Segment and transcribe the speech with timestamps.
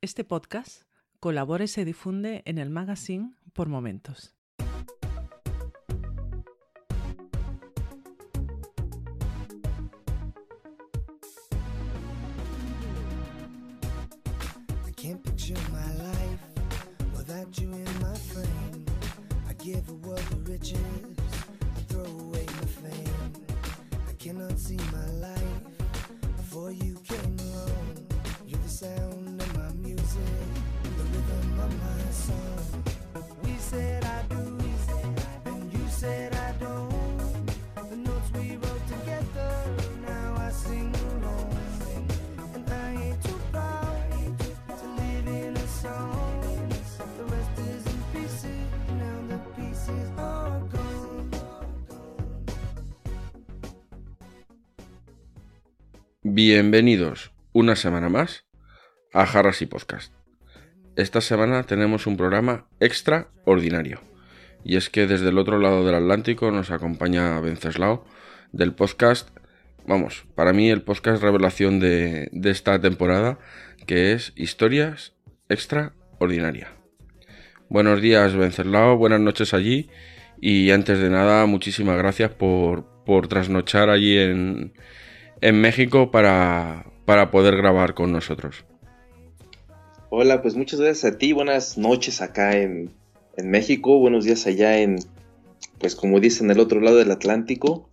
[0.00, 0.82] Este podcast
[1.18, 4.37] colabora y se difunde en el magazine por momentos.
[56.40, 58.44] Bienvenidos una semana más
[59.12, 60.12] a Jarras y Podcast.
[60.94, 64.00] Esta semana tenemos un programa extraordinario.
[64.62, 68.04] Y es que desde el otro lado del Atlántico nos acompaña Venceslao
[68.52, 69.30] del podcast,
[69.84, 73.40] vamos, para mí el podcast revelación de, de esta temporada,
[73.88, 75.14] que es Historias
[75.48, 76.68] Extraordinaria.
[77.68, 79.90] Buenos días Venceslao, buenas noches allí.
[80.40, 84.72] Y antes de nada, muchísimas gracias por, por trasnochar allí en,
[85.40, 88.64] en México para, para poder grabar con nosotros.
[90.10, 92.90] Hola, pues muchas gracias a ti, buenas noches acá en,
[93.36, 94.98] en México, buenos días allá en,
[95.78, 97.88] pues como dicen, el otro lado del Atlántico.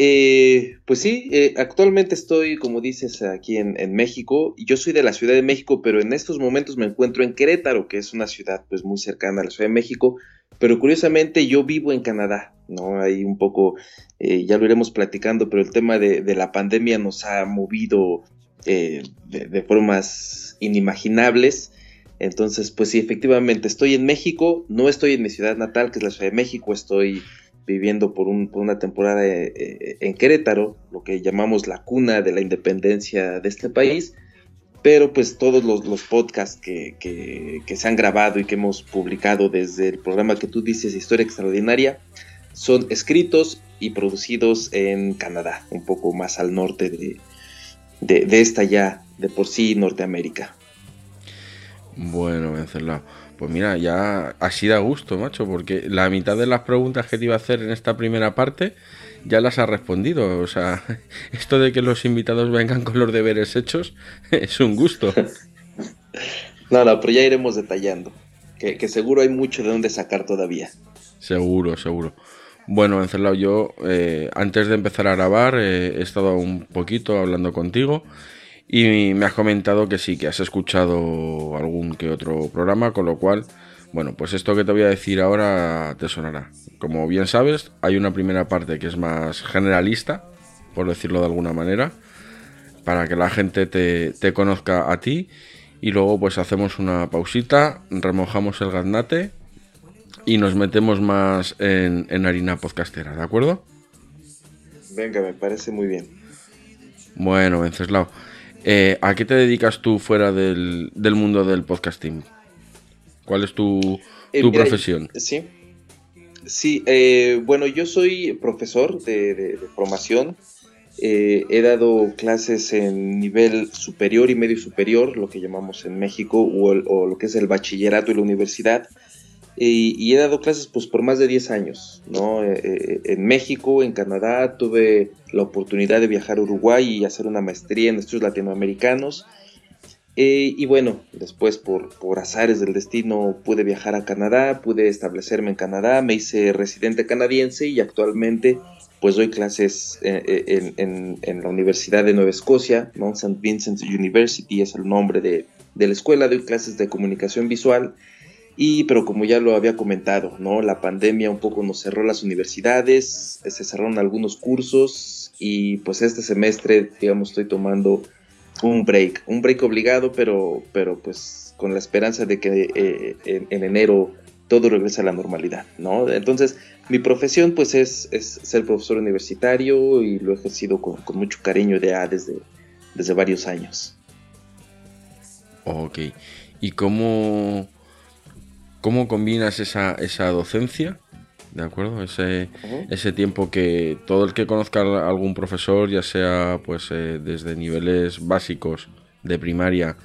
[0.00, 4.54] Eh, pues sí, eh, actualmente estoy, como dices, aquí en, en, México.
[4.56, 7.88] Yo soy de la Ciudad de México, pero en estos momentos me encuentro en Querétaro,
[7.88, 10.16] que es una ciudad pues muy cercana a la Ciudad de México.
[10.60, 13.00] Pero curiosamente yo vivo en Canadá, ¿no?
[13.00, 13.74] Ahí un poco,
[14.18, 18.22] eh, ya lo iremos platicando, pero el tema de, de la pandemia nos ha movido
[18.66, 21.72] eh, de, de, formas inimaginables.
[22.18, 26.02] Entonces, pues sí, efectivamente, estoy en México, no estoy en mi ciudad natal, que es
[26.02, 27.22] la Ciudad de México, estoy
[27.66, 32.32] viviendo por, un, por una temporada eh, en Querétaro, lo que llamamos la cuna de
[32.32, 34.14] la independencia de este país,
[34.82, 38.82] pero pues todos los, los podcasts que, que, que, se han grabado y que hemos
[38.82, 42.00] publicado desde el programa que tú dices, Historia Extraordinaria,
[42.58, 47.20] son escritos y producidos en Canadá, un poco más al norte de,
[48.00, 50.56] de, de esta ya de por sí Norteamérica.
[51.96, 53.02] Bueno, Venceslao.
[53.36, 57.26] Pues mira, ya así da gusto, macho, porque la mitad de las preguntas que te
[57.26, 58.74] iba a hacer en esta primera parte
[59.24, 60.40] ya las ha respondido.
[60.40, 60.82] O sea,
[61.32, 63.94] esto de que los invitados vengan con los deberes hechos
[64.32, 65.14] es un gusto.
[66.70, 68.10] no, no, pero ya iremos detallando.
[68.58, 70.70] Que, que seguro hay mucho de dónde sacar todavía.
[71.20, 72.14] Seguro, seguro.
[72.70, 77.50] Bueno, Venceslao, yo eh, antes de empezar a grabar eh, he estado un poquito hablando
[77.50, 78.04] contigo
[78.68, 83.16] y me has comentado que sí, que has escuchado algún que otro programa, con lo
[83.16, 83.46] cual,
[83.94, 86.50] bueno, pues esto que te voy a decir ahora te sonará.
[86.78, 90.24] Como bien sabes, hay una primera parte que es más generalista,
[90.74, 91.92] por decirlo de alguna manera,
[92.84, 95.30] para que la gente te, te conozca a ti.
[95.80, 99.37] Y luego pues hacemos una pausita, remojamos el gaznate
[100.28, 103.64] y nos metemos más en, en harina podcastera, ¿de acuerdo?
[104.94, 106.06] Venga, me parece muy bien.
[107.14, 108.10] Bueno, Venceslao.
[108.62, 112.24] Eh, ¿A qué te dedicas tú fuera del, del, mundo del podcasting?
[113.24, 113.98] ¿Cuál es tu, tu
[114.34, 115.08] eh, mira, profesión?
[115.14, 115.44] Sí,
[116.44, 120.36] sí eh, bueno, yo soy profesor de, de, de formación.
[121.00, 126.42] Eh, he dado clases en nivel superior y medio superior, lo que llamamos en México,
[126.42, 128.88] o, el, o lo que es el bachillerato y la universidad.
[129.60, 132.44] Y, he dado clases pues por más de 10 años, ¿no?
[132.44, 137.40] Eh, en México, en Canadá, tuve la oportunidad de viajar a Uruguay y hacer una
[137.40, 139.26] maestría en estudios latinoamericanos.
[140.14, 145.50] Eh, y bueno, después por, por, azares del destino pude viajar a Canadá, pude establecerme
[145.50, 148.58] en Canadá, me hice residente canadiense y actualmente
[149.00, 153.12] pues doy clases eh, en, en, en, la Universidad de Nueva Escocia, ¿no?
[153.12, 153.36] St.
[153.40, 157.94] Vincent's University es el nombre de, de la escuela, doy clases de comunicación visual
[158.60, 160.62] y, pero como ya lo había comentado, ¿no?
[160.62, 166.22] La pandemia un poco nos cerró las universidades, se cerraron algunos cursos y pues este
[166.22, 168.02] semestre, digamos, estoy tomando
[168.64, 173.46] un break, un break obligado, pero, pero pues con la esperanza de que eh, en,
[173.50, 174.10] en, enero
[174.48, 176.08] todo regrese a la normalidad, ¿no?
[176.08, 176.56] Entonces,
[176.88, 181.38] mi profesión pues es, es ser profesor universitario y lo he ejercido con, con mucho
[181.42, 182.34] cariño ya desde,
[182.96, 183.96] desde varios años.
[185.64, 186.00] Ok,
[186.60, 187.68] ¿y cómo
[188.80, 190.98] ¿Cómo combinas esa, esa docencia?
[191.52, 192.02] ¿De acuerdo?
[192.02, 192.86] Ese, uh -huh.
[192.90, 197.56] ese tiempo que todo el que conozca a algún profesor, ya sea pues eh, desde
[197.56, 198.88] niveles básicos
[199.22, 199.96] de primaria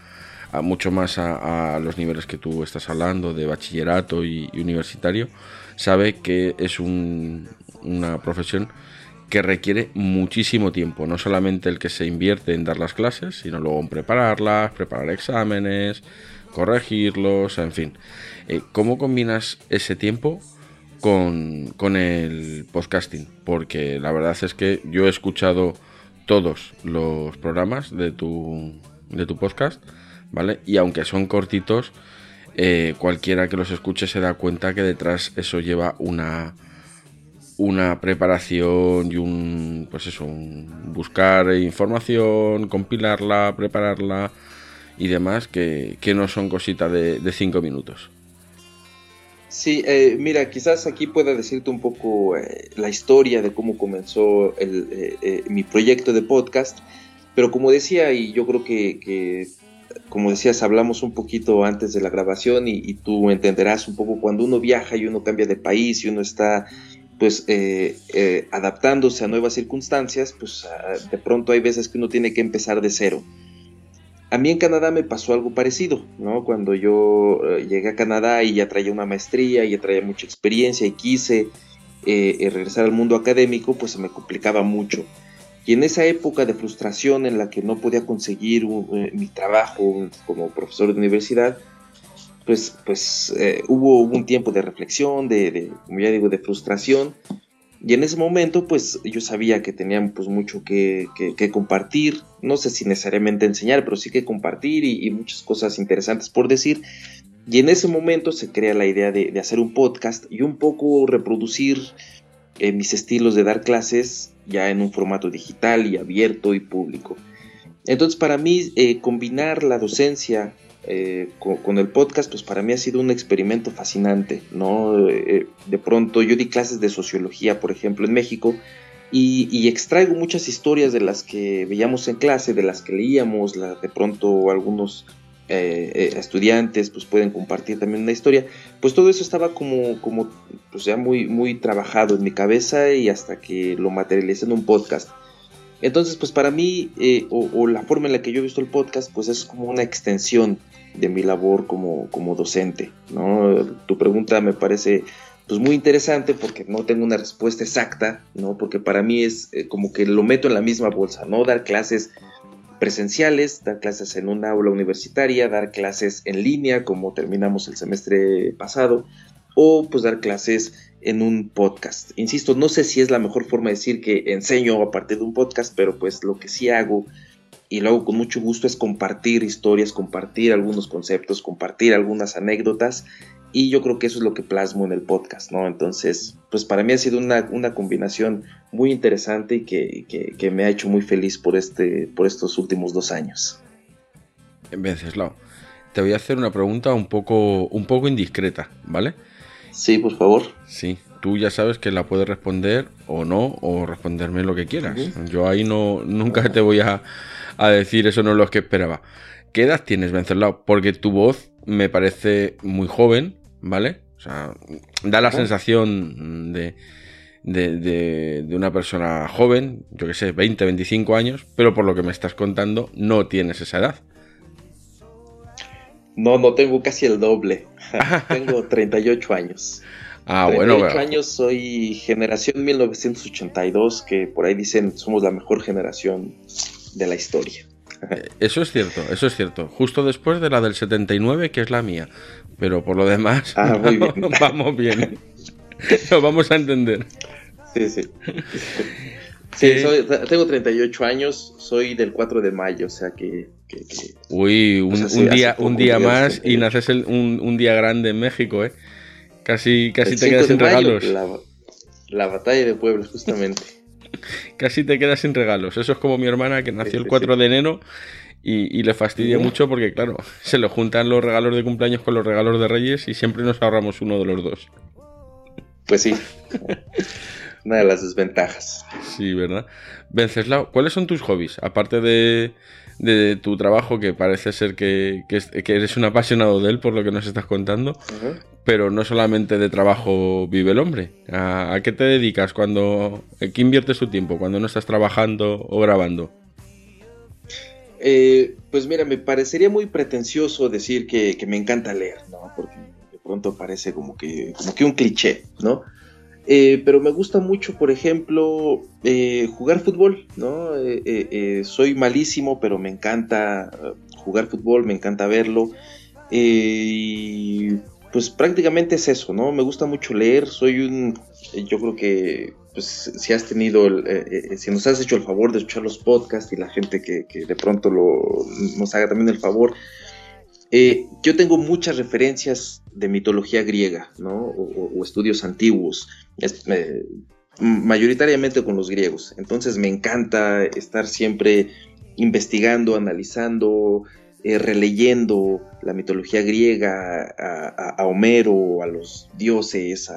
[0.51, 4.61] a mucho más a, a los niveles que tú estás hablando, de bachillerato y, y
[4.61, 5.27] universitario,
[5.75, 7.49] sabe que es un-
[7.81, 8.69] una profesión
[9.29, 13.59] que requiere muchísimo tiempo, no solamente el que se invierte en dar las clases, sino
[13.59, 16.03] luego en prepararlas, preparar exámenes,
[16.53, 17.97] corregirlos, en fin.
[18.47, 20.39] Eh, ¿Cómo combinas ese tiempo
[20.99, 23.27] con, con el podcasting?
[23.43, 25.73] Porque la verdad es que yo he escuchado
[26.25, 28.73] todos los programas de tu,
[29.09, 29.81] de tu podcast,
[30.31, 30.59] ¿vale?
[30.65, 31.91] Y aunque son cortitos,
[32.55, 36.53] eh, cualquiera que los escuche se da cuenta que detrás eso lleva una
[37.57, 44.31] una preparación y un pues eso un buscar información compilarla prepararla
[44.97, 48.09] y demás que, que no son cositas de, de cinco minutos
[49.53, 54.57] Sí, eh, mira, quizás aquí pueda decirte un poco eh, la historia de cómo comenzó
[54.57, 56.79] el, eh, eh, mi proyecto de podcast,
[57.35, 59.49] pero como decía, y yo creo que, que,
[60.09, 64.19] como decías, hablamos un poquito antes de la grabación y, y tú entenderás un poco
[64.19, 66.65] cuando uno viaja y uno cambia de país y uno está
[67.19, 67.45] pues
[68.51, 72.81] adaptándose a nuevas circunstancias, pues ah, de pronto hay veces que uno tiene que empezar
[72.81, 73.23] de cero.
[74.33, 76.43] A mí en Canadá me pasó algo parecido, ¿no?
[76.43, 80.87] Cuando yo eh, llegué a Canadá y ya traía una maestría, ya traía mucha experiencia
[80.87, 81.49] y quise
[82.07, 85.05] eh, regresar al mundo académico, pues se me complicaba mucho.
[85.67, 89.27] Y en esa época de frustración en la que no podía conseguir un- eh, mi
[89.27, 91.59] trabajo como profesor de universidad,
[92.47, 93.33] pues, pues
[93.67, 97.13] hubo un tiempo de reflexión, de, de, como ya digo, de frustración.
[97.85, 102.55] Y en ese momento, pues yo sabía que tenían pues mucho que, que- compartir, no
[102.55, 106.81] sé si necesariamente enseñar, pero sí que compartir y, y muchas cosas interesantes por decir.
[107.45, 110.55] Y en ese momento se crea la idea de, de hacer un podcast y un
[110.55, 111.77] poco reproducir
[112.59, 117.17] eh, mis estilos de dar clases ya en un formato digital y abierto y público.
[117.85, 120.53] Entonces para mí eh, combinar la docencia
[120.85, 125.07] eh, con, el podcast, pues para mí ha sido un experimento fascinante, ¿no?
[125.09, 128.53] Eh, de pronto yo di clases de sociología, por ejemplo, en México,
[129.15, 133.75] y, extraigo muchas historias de las que veíamos en clase, de las que leíamos, la-
[133.75, 135.05] de pronto algunos
[135.49, 138.47] eh, eh, estudiantes pues pueden compartir también una historia,
[138.81, 140.31] pues todo eso estaba como, como
[140.71, 144.65] pues ya muy, muy trabajado en mi cabeza y hasta que lo materialicé en un
[144.65, 145.09] podcast.
[145.81, 146.89] Entonces, pues para mí,
[147.29, 149.65] o, o la forma en la que yo he visto el podcast, pues es como
[149.65, 150.57] una extensión
[150.95, 153.65] de mi labor como, como docente, ¿no?
[153.85, 155.03] Tu pregunta me parece
[155.47, 158.57] pues muy interesante porque no tengo una respuesta exacta, ¿no?
[158.57, 161.43] Porque para mí es eh, como que lo meto en la misma bolsa, ¿no?
[161.43, 162.11] Dar clases
[162.79, 168.53] presenciales, dar clases en un aula universitaria, dar clases en línea como terminamos el semestre
[168.57, 169.05] pasado,
[169.55, 172.11] o pues dar clases en un podcast.
[172.15, 175.23] Insisto, no sé si es la mejor forma de decir que enseño a partir de
[175.23, 177.05] un podcast, pero pues lo que sí hago
[177.73, 183.03] y lo hago con mucho gusto es compartir historias, compartir algunos conceptos, compartir algunas anécdotas
[183.51, 185.65] y yo creo que eso es lo que plasmo en el podcast, ¿no?
[185.65, 190.51] Entonces, pues para mí ha sido una, una combinación muy interesante y que, que, que
[190.51, 193.59] me ha hecho muy feliz por, este, por estos últimos dos años.
[194.69, 195.33] Venceslao,
[195.93, 199.15] te voy a hacer una pregunta un poco, un poco indiscreta, ¿vale?
[199.71, 200.43] Sí, por favor.
[200.67, 204.95] Sí, tú ya sabes que la puedes responder o no, o responderme lo que quieras.
[205.25, 207.01] Yo ahí no, nunca te voy a,
[207.57, 209.01] a decir eso no es lo que esperaba.
[209.51, 210.63] ¿Qué edad tienes, Venceslao?
[210.65, 214.01] Porque tu voz me parece muy joven, ¿vale?
[214.17, 214.53] O sea,
[215.03, 216.75] da la sensación de,
[217.43, 221.93] de, de- de una persona joven, yo que sé, 20, 25 años, pero por lo
[221.93, 223.95] que me estás contando, no tienes esa edad.
[226.15, 227.67] No, no tengo casi el doble.
[228.27, 229.81] tengo 38 años.
[230.25, 230.99] Ah, 38 bueno, bueno.
[230.99, 236.35] años, soy generación 1982, que por ahí dicen somos la mejor generación
[236.97, 237.65] de la historia.
[238.39, 239.67] Eso es cierto, eso es cierto.
[239.67, 242.09] Justo después de la del 79, que es la mía.
[242.59, 244.13] Pero por lo demás, Ah, muy bien.
[244.39, 245.17] vamos bien.
[246.11, 247.05] Lo vamos a entender.
[247.73, 248.01] Sí, sí.
[249.57, 253.49] Sí, Eh, soy- tengo 38 años, soy del 4 de mayo, o sea que...
[253.67, 256.59] que- que- Uy, un, Pues así, un hace día, poco un día más y 78.
[256.59, 258.71] naces el- un, un día grande en México, ¿eh?
[259.43, 261.03] Casi, casi el te 5 quedas sin mayo, regalos.
[262.09, 263.61] La, la batalla de Puebla, justamente.
[264.57, 265.77] Casi te quedas sin regalos.
[265.77, 267.39] Eso es como mi hermana que nació el sí, 4 sí.
[267.39, 267.79] de enero
[268.41, 272.13] y, y le fastidia mucho porque, claro, se le juntan los regalos de cumpleaños con
[272.13, 274.67] los regalos de Reyes y siempre nos ahorramos uno de los dos.
[275.87, 276.15] Pues sí.
[277.65, 278.85] Una de las desventajas.
[279.01, 279.65] Sí, ¿verdad?
[280.09, 281.59] Venceslao, ¿cuáles son tus hobbies?
[281.61, 282.53] Aparte de,
[282.99, 286.79] de tu trabajo, que parece ser que, que es- que eres un apasionado de él,
[286.79, 287.97] por lo que nos estás contando,
[288.63, 291.11] pero no solamente de trabajo vive el hombre.
[291.31, 293.23] ¿A, a qué te dedicas cuando...
[293.39, 296.31] ¿En qué inviertes tu tiempo cuando no estás trabajando o grabando?
[297.99, 302.51] Eh, pues mira, me parecería muy pretencioso decir que, que, me encanta leer, ¿no?
[302.55, 302.75] Porque
[303.11, 305.83] de pronto parece como que, como que un cliché, ¿no?
[306.45, 310.71] Eh, pero me gusta mucho, por ejemplo, eh, jugar fútbol, ¿no?
[310.75, 313.71] Eh, soy malísimo, pero me encanta
[314.17, 315.71] jugar fútbol, me encanta verlo.
[316.29, 317.75] y
[318.11, 319.51] pues prácticamente es eso, ¿no?
[319.51, 321.19] Me gusta mucho leer, soy un,
[321.67, 323.87] yo creo que, pues si has tenido,
[324.55, 327.45] si nos has hecho el favor de escuchar los podcasts y la gente que, que
[327.45, 328.21] de pronto lo,
[328.77, 329.73] nos haga también el favor,
[331.21, 334.33] yo tengo muchas referencias de mitología griega, ¿no?
[334.35, 336.07] o estudios antiguos
[337.59, 339.35] mayoritariamente con los griegos.
[339.37, 341.69] Entonces me encanta estar siempre
[342.15, 344.03] investigando, analizando,
[344.43, 350.11] eh, releyendo la mitología griega, a, Homero, a los dioses,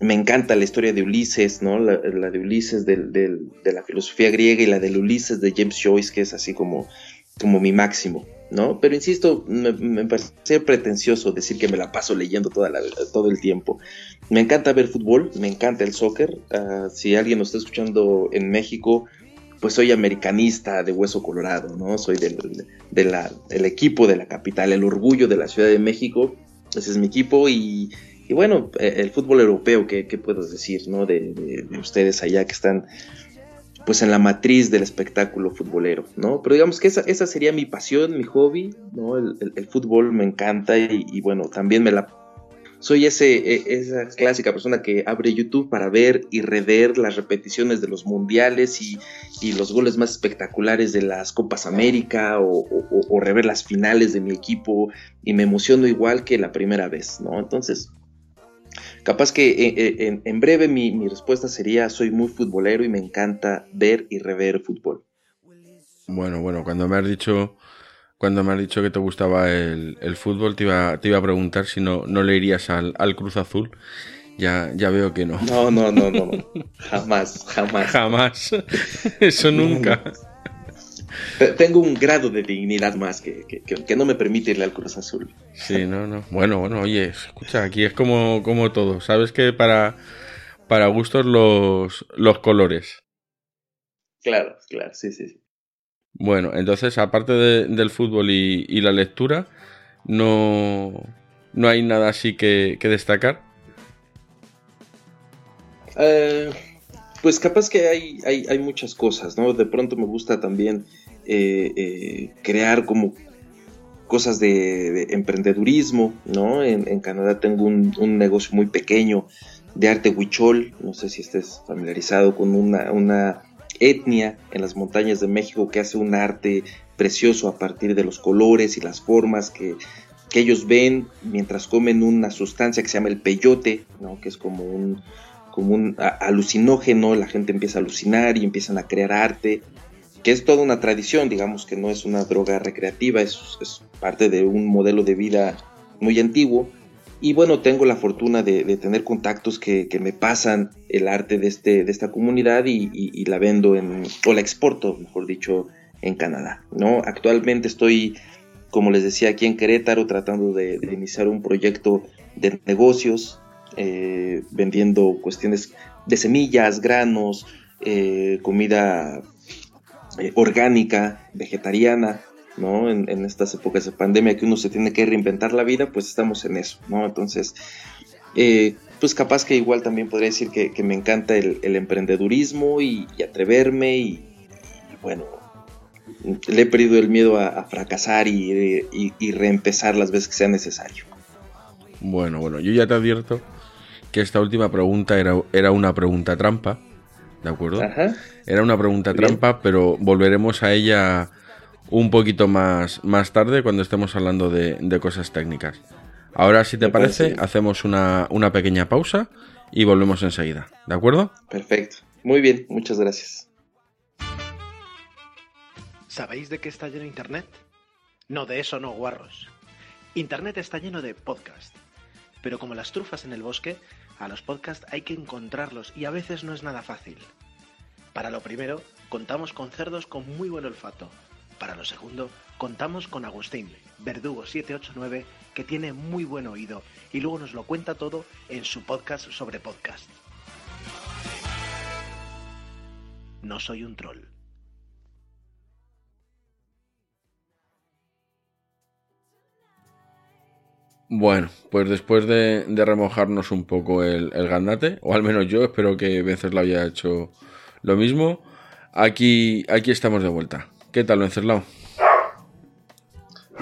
[0.00, 1.78] me encanta la historia de Ulises, ¿no?
[1.78, 6.22] La, de Ulises de la filosofía griega y la de Ulises de James Joyce, que
[6.22, 6.88] es así como,
[7.38, 8.26] como mi máximo.
[8.50, 8.80] ¿No?
[8.80, 12.70] Pero insisto, me, parece pretencioso decir que me la paso leyendo toda
[13.12, 13.78] todo el tiempo.
[14.28, 16.38] Me encanta ver fútbol, me encanta el soccer.
[16.50, 19.06] Ah, si alguien nos está escuchando en México,
[19.60, 21.98] pues soy americanista de hueso colorado, ¿no?
[21.98, 22.36] Soy del,
[23.64, 26.34] equipo de la capital, el orgullo de la Ciudad de México.
[26.74, 27.90] Ese es mi equipo y,
[28.30, 31.06] bueno, e, el fútbol europeo, ¿qué, puedo decir, ¿no?
[31.06, 32.86] de ustedes allá que están
[33.86, 36.42] pues en la matriz del espectáculo futbolero, ¿no?
[36.42, 39.16] Pero digamos que esa, esa sería mi pasión, mi hobby, ¿no?
[39.16, 42.06] El, fútbol me encanta y, bueno, también me la...
[42.78, 47.82] Soy ese, e, esa clásica persona que abre YouTube para ver y rever las repeticiones
[47.82, 48.98] de los mundiales y,
[49.52, 54.32] los goles más espectaculares de las Copas América o, o rever las finales de mi
[54.32, 54.90] equipo
[55.24, 57.38] y me emociono igual que la primera vez, ¿no?
[57.38, 57.90] Entonces,
[59.02, 63.66] Capaz que eh, eh, en, breve mi, respuesta sería soy muy futbolero y me encanta
[63.72, 65.04] ver y rever fútbol.
[66.06, 67.56] Bueno, bueno, cuando me has dicho
[68.18, 71.64] cuando me has dicho que te gustaba el, fútbol te iba, te iba a preguntar
[71.66, 73.70] si no, no le irías al, al Cruz Azul.
[74.36, 75.40] Ya, ya veo que no.
[75.42, 76.30] No, no, no, no.
[76.78, 77.86] Jamás, jamás.
[77.90, 78.50] Jamás.
[79.20, 80.02] Eso nunca.
[81.56, 85.34] Tengo un grado de dignidad más que, que, no me permite irle al Cruz Azul.
[85.54, 86.24] Sí, no, no.
[86.30, 89.00] Bueno, bueno, oye, escucha, aquí es como, como todo.
[89.00, 89.96] Sabes que para,
[90.68, 93.02] para gustos los, los colores.
[94.22, 95.28] Claro, claro, sí, sí.
[95.28, 95.40] sí.
[96.14, 99.46] Bueno, entonces, aparte del fútbol y, la lectura,
[100.04, 100.92] no,
[101.52, 103.42] no hay nada así que, destacar.
[105.96, 106.50] Eh,
[107.22, 109.52] pues capaz que hay, hay, muchas cosas, ¿no?
[109.52, 110.86] De pronto me gusta también
[111.32, 113.14] eh, eh, crear como
[114.08, 116.64] cosas de, emprendedurismo, ¿no?
[116.64, 119.28] En, Canadá tengo un, negocio muy pequeño
[119.76, 123.42] de arte huichol, no sé si estés familiarizado con una,
[123.78, 126.64] etnia en las montañas de México que hace un arte
[126.96, 129.76] precioso a partir de los colores y las formas que,
[130.30, 134.20] que ellos ven mientras comen una sustancia que se llama el peyote, ¿no?
[134.20, 135.00] que es como un,
[135.52, 139.62] como un alucinógeno, la gente empieza a alucinar y empiezan a crear arte,
[140.22, 143.38] que es toda una tradición, digamos que no es una droga recreativa, es,
[144.00, 145.56] parte de un modelo de vida
[146.00, 146.68] muy antiguo.
[147.22, 151.84] Y bueno, tengo la fortuna de, tener contactos que, me pasan el arte de, este,
[151.84, 155.68] de esta comunidad y, la vendo en, o la exporto, mejor dicho,
[156.00, 156.64] en Canadá.
[156.72, 157.02] ¿no?
[157.04, 158.16] Actualmente estoy,
[158.70, 162.02] como les decía, aquí en Querétaro tratando de iniciar un proyecto
[162.36, 163.40] de negocios
[163.76, 165.74] eh, vendiendo cuestiones
[166.06, 167.46] de semillas, granos,
[167.80, 169.22] eh, comida
[170.18, 172.20] eh, orgánica, vegetariana,
[172.56, 172.90] ¿no?
[172.90, 176.44] En, estas épocas de pandemia que uno se tiene que reinventar la vida, pues estamos
[176.44, 177.06] en eso, ¿no?
[177.06, 177.54] Entonces,
[179.00, 184.24] pues capaz que igual también podría decir que, me encanta el, emprendedurismo y, atreverme y,
[185.02, 185.24] bueno,
[186.46, 188.86] le he perdido el miedo a, fracasar y,
[189.18, 191.04] y, reempezar las veces que sea necesario.
[192.00, 193.40] Bueno, bueno, yo ya te advierto
[194.12, 196.78] que esta última pregunta era, era una pregunta trampa,
[197.42, 197.82] ¿de acuerdo?
[198.46, 201.30] Era una pregunta trampa, pero volveremos a ella
[201.88, 205.80] un poquito más, más tarde cuando estemos hablando de, cosas técnicas.
[206.34, 209.28] Ahora, si te parece, hacemos una, una pequeña pausa
[209.72, 211.32] y volvemos enseguida, ¿de acuerdo?
[211.48, 211.96] Perfecto.
[212.22, 213.48] Muy bien, muchas gracias.
[216.06, 217.46] ¿Sabéis de qué está lleno Internet?
[218.28, 219.48] No, de eso no, guarros.
[220.14, 221.72] Internet está lleno de podcasts
[222.42, 223.76] pero como las trufas en el bosque,
[224.20, 227.16] a los podcasts hay que encontrarlos y a veces no es nada fácil.
[228.12, 231.10] Para lo primero, contamos con cerdos con muy buen olfato.
[231.58, 235.24] Para lo segundo, contamos con Agustín, Verdugo 789,
[235.54, 239.58] que tiene muy buen oído y luego nos lo cuenta todo en su podcast sobre
[239.58, 240.08] podcast.
[243.42, 244.29] No soy un troll.
[251.12, 255.64] Bueno, pues después de, de remojarnos un poco el, el, gandate, o al menos yo,
[255.64, 257.32] espero que Venceslao haya hecho
[257.82, 258.40] lo mismo,
[258.92, 260.68] aquí, aquí estamos de vuelta.
[260.92, 261.64] ¿Qué tal, Venceslao?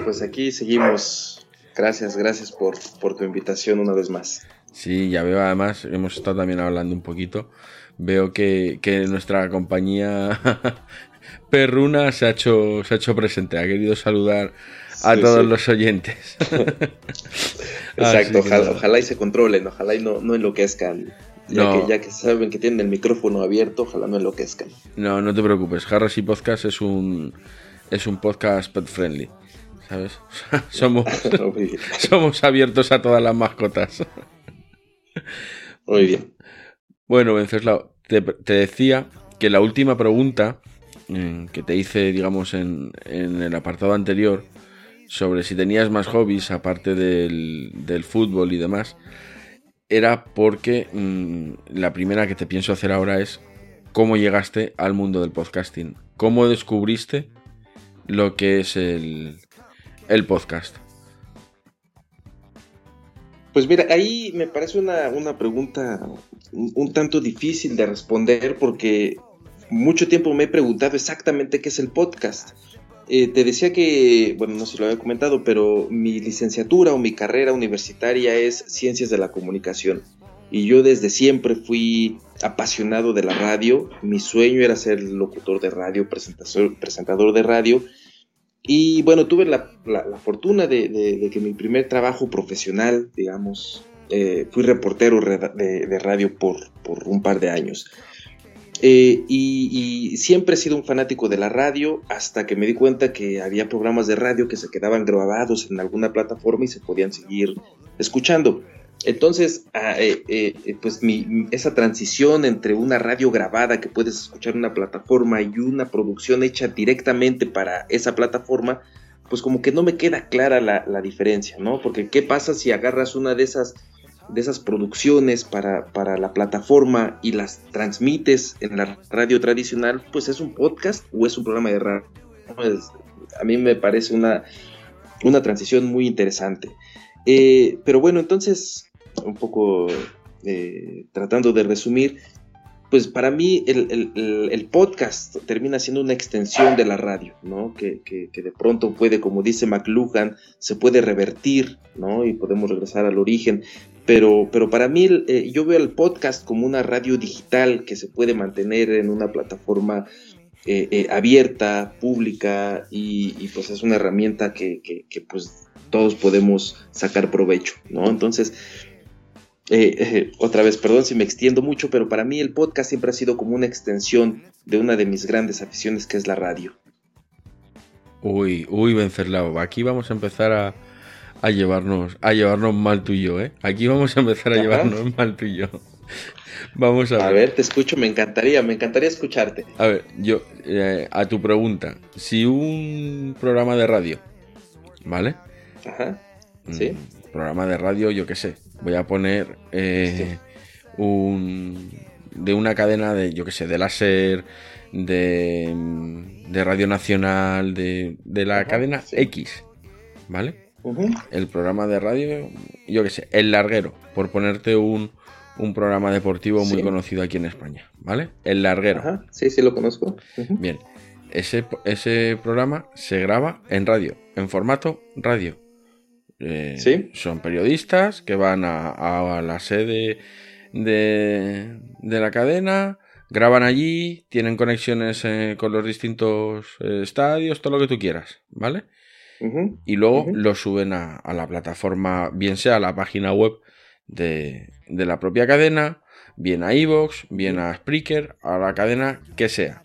[0.03, 1.47] Pues aquí seguimos.
[1.75, 4.45] Gracias, gracias por, por tu invitación una vez más.
[4.71, 7.49] Sí, ya veo además, hemos estado también hablando un poquito.
[7.97, 10.39] Veo que, que nuestra compañía
[11.49, 14.53] perruna se ha hecho, se ha hecho presente, ha querido saludar
[15.03, 15.47] a sí, todos sí.
[15.47, 16.37] los oyentes.
[17.97, 21.13] Exacto, ojalá, ojalá, y se controlen, ojalá y no, no enloquezcan.
[21.47, 21.81] Ya, no.
[21.81, 24.67] que, ya que saben que tienen el micrófono abierto, ojalá no enloquezcan.
[24.95, 27.33] No, no te preocupes, Jarras y Podcast es un,
[27.89, 29.29] es un podcast pet friendly.
[29.87, 30.19] ¿Sabes?
[30.69, 31.05] somos,
[31.97, 34.05] somos abiertos a todas las mascotas.
[35.87, 36.33] Muy bien.
[37.07, 39.07] Bueno, Venceslao, te, te decía
[39.39, 40.61] que la última pregunta
[41.07, 44.43] mm, que te hice, digamos, en, en, el apartado anterior,
[45.09, 48.95] sobre si tenías más hobbies aparte del, del fútbol y demás,
[49.89, 53.39] era porque mmm, la primera que te pienso hacer ahora es
[53.91, 55.95] cómo llegaste al mundo del podcasting.
[56.15, 57.27] ¿Cómo descubriste
[58.05, 59.39] lo que es el,
[60.07, 60.77] el podcast?
[63.51, 66.07] Pues mira, ahí me parece una, una pregunta
[66.51, 69.17] un, un, tanto difícil de responder porque
[69.71, 72.51] mucho tiempo me he preguntado exactamente qué es el podcast.
[73.09, 76.99] Eh, te decía que, bueno, no sé si lo había comentado, pero mi licenciatura o
[76.99, 80.03] mi carrera universitaria es Ciencias de la Comunicación.
[80.51, 83.89] Y yo desde siempre fui apasionado de la radio.
[84.03, 87.83] Mi sueño era ser locutor de radio, presentador, presentador de radio.
[88.61, 94.63] Y bueno, tuve la, la, fortuna de, que mi primer trabajo profesional, digamos, eh, fui
[94.63, 97.89] reportero de, de radio por, por, un par de años.
[98.81, 103.13] Eh, y, siempre he sido un fanático de la radio hasta que me di cuenta
[103.13, 107.11] que había programas de radio que se quedaban grabados en alguna plataforma y se podían
[107.11, 107.55] seguir
[107.97, 108.63] escuchando.
[109.05, 114.59] Entonces, eh, eh, pues mi, esa transición entre una radio grabada que puedes escuchar en
[114.59, 118.81] una plataforma y una producción hecha directamente para esa plataforma,
[119.29, 121.81] pues como que no me queda clara la, la diferencia, ¿no?
[121.81, 123.73] Porque ¿qué pasa si agarras una de esas,
[124.33, 130.03] de esas producciones para, para la plataforma y las transmites en la radio tradicional?
[130.11, 132.07] Pues es un podcast o es un programa de radio.
[132.55, 132.91] Pues,
[133.39, 134.43] a mí me parece una,
[135.23, 136.69] una transición muy interesante.
[137.25, 138.85] Eh, pero bueno, entonces
[139.25, 139.87] un poco
[140.43, 142.17] eh, tratando de resumir,
[142.89, 147.75] pues para mí el, el, podcast termina siendo una extensión de la radio, ¿no?
[147.75, 152.25] Que, que, que, de pronto puede, como dice McLuhan, se puede revertir, ¿no?
[152.25, 153.63] Y podemos regresar al origen.
[154.09, 158.07] Pero, pero para mí eh, yo veo el podcast como una radio digital que se
[158.07, 160.07] puede mantener en una plataforma
[160.65, 167.29] eh, eh, abierta, pública, y, pues es una herramienta que, que, pues todos podemos sacar
[167.29, 168.09] provecho, ¿no?
[168.09, 168.53] Entonces,
[170.39, 173.37] otra vez, perdón si me extiendo mucho, pero para mí el podcast siempre ha sido
[173.37, 176.73] como una extensión de una de mis grandes aficiones que es la radio.
[178.23, 180.73] Uy, uy, Vencerlao, aquí vamos a empezar a,
[181.41, 183.51] a, llevarnos, a llevarnos mal tú y yo, ¿eh?
[183.61, 184.63] Aquí vamos a empezar a Ajá.
[184.63, 185.67] llevarnos mal tú y yo.
[186.75, 187.25] Vamos a ver.
[187.25, 189.65] A ver, te escucho, me encantaría, me encantaría escucharte.
[189.77, 194.19] A ver, yo, eh, a tu pregunta, si un programa de radio,
[195.05, 195.35] ¿vale?
[195.85, 196.19] Ajá,
[196.71, 196.91] sí.
[196.91, 200.37] Mm, programa de radio, yo qué sé, voy a poner eh, sí.
[200.97, 201.91] un
[202.31, 204.43] de una cadena de, yo qué sé, de láser,
[204.91, 205.73] de,
[206.47, 209.15] de Radio Nacional, de, de la cadena sí.
[209.17, 209.63] X,
[210.27, 210.68] ¿vale?
[210.83, 211.23] Uh -huh.
[211.31, 212.49] El programa de radio,
[212.87, 215.11] yo qué sé, El Larguero, por ponerte un,
[215.57, 216.83] un programa deportivo muy sí.
[216.83, 218.29] conocido aquí en España, ¿vale?
[218.43, 218.99] El Larguero.
[218.99, 219.25] Ajá.
[219.31, 220.17] Sí, sí, lo conozco.
[220.37, 220.59] Uh -huh.
[220.59, 220.79] Bien,
[221.31, 225.57] ese, ese programa se graba en radio, en formato radio.
[226.39, 227.11] Eh, ¿Sí?
[227.13, 230.19] Son periodistas que van a, a, la sede
[230.71, 232.97] de, de, la cadena,
[233.29, 238.39] graban allí, tienen conexiones eh, con los distintos eh, estadios, todo lo que tú quieras,
[238.51, 238.85] ¿vale?
[239.39, 239.77] Uh -huh.
[239.85, 240.35] Y luego uh -huh.
[240.35, 243.53] lo suben a, a, la plataforma, bien sea a la página web
[244.07, 246.01] de, de la propia cadena,
[246.35, 249.83] bien a Evox, bien a Spreaker, a la cadena que sea.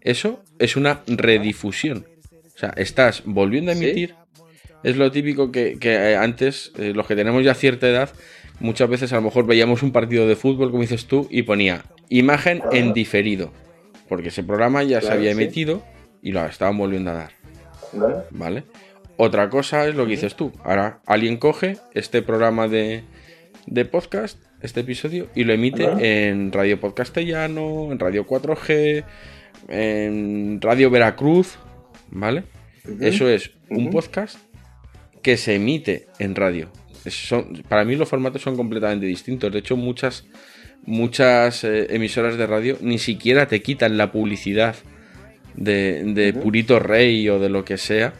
[0.00, 2.06] Eso es una redifusión.
[2.54, 4.42] O sea, estás volviendo a emitir ¿Sí?
[4.82, 8.10] es lo típico que, que eh, antes, eh, los que tenemos ya cierta edad,
[8.60, 11.84] muchas veces a lo mejor veíamos un partido de fútbol, como dices tú, y ponía
[12.08, 13.52] imagen en diferido.
[14.08, 16.28] Porque ese programa ya claro, se había emitido sí.
[16.28, 17.32] y lo estaban volviendo a dar.
[18.30, 18.64] ¿Vale?
[19.24, 20.50] Otra cosa es lo que dices tú.
[20.64, 23.04] Ahora alguien coge este programa de,
[23.68, 29.04] de podcast, este episodio, y lo emite en Radio Podcastellano, en Radio 4G,
[29.68, 31.56] en Radio Veracruz,
[32.10, 32.42] ¿vale?
[32.84, 33.06] Uh -huh.
[33.06, 33.92] Eso es un uh -huh.
[33.92, 34.38] podcast
[35.22, 36.72] que se emite en radio.
[37.06, 39.52] son, para mí los formatos son completamente distintos.
[39.52, 40.26] De hecho, muchas,
[40.84, 44.74] muchas eh, emisoras de radio ni siquiera te quitan la publicidad
[45.54, 48.14] de, Purito Rey o de lo que sea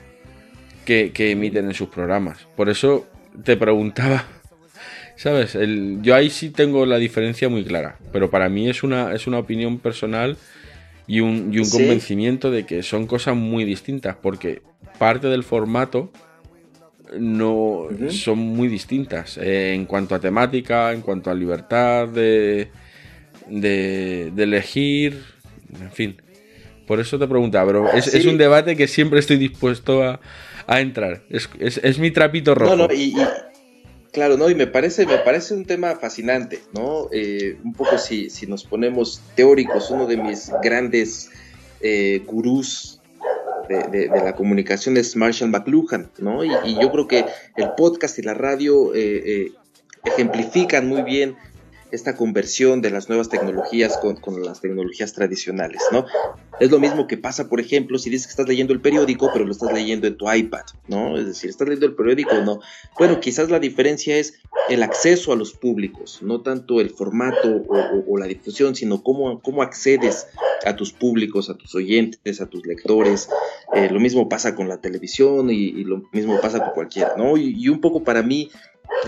[0.85, 2.47] que, emiten en sus programas.
[2.57, 3.07] Por eso
[3.45, 4.27] te preguntaba,
[5.17, 5.57] ¿sabes?
[6.03, 9.39] yo ahí sí tengo la diferencia muy clara, pero para mí es una, es una
[9.39, 10.37] opinión personal
[11.07, 14.63] y un, convencimiento de que son cosas muy distintas, porque
[14.99, 16.13] parte del formato
[17.19, 22.69] no son muy distintas eh, en cuanto a temática, en cuanto a libertad de,
[23.49, 25.23] de, elegir,
[25.81, 26.17] en fin.
[26.87, 30.21] Por eso te preguntaba, pero es, un debate que siempre estoy dispuesto a,
[30.69, 31.23] entrar.
[31.29, 32.77] Es, mi trapito rojo.
[32.77, 33.15] No, no, y,
[34.13, 37.09] claro, no, y me parece, me parece un tema fascinante, ¿no?
[37.13, 41.31] Eh, un poco si, si nos ponemos teóricos, uno de mis grandes
[41.81, 43.01] eh, gurús
[43.69, 46.45] de, la comunicación es Marshall McLuhan, ¿no?
[46.45, 47.25] Y, yo creo que
[47.57, 49.53] el podcast y la radio eh, eh,
[50.05, 51.37] ejemplifican muy bien
[51.93, 56.07] esta conversión de las nuevas tecnologías con, las tecnologías tradicionales, ¿no?
[56.59, 59.45] Es lo mismo que pasa, por ejemplo, si dices que estás leyendo el periódico, pero
[59.45, 61.19] lo estás leyendo en tu iPad, ¿no?
[61.19, 62.61] Es decir, estás leyendo el periódico o no.
[62.99, 68.19] Bueno, quizás la diferencia es el acceso a los públicos, no tanto el formato o,
[68.19, 70.27] la difusión, sino cómo, cómo accedes
[70.65, 73.29] a tus públicos, a tus oyentes, a tus lectores.
[73.75, 77.37] Eh, lo mismo pasa con la televisión y, lo mismo pasa con cualquiera, ¿no?
[77.37, 78.51] y un poco para mí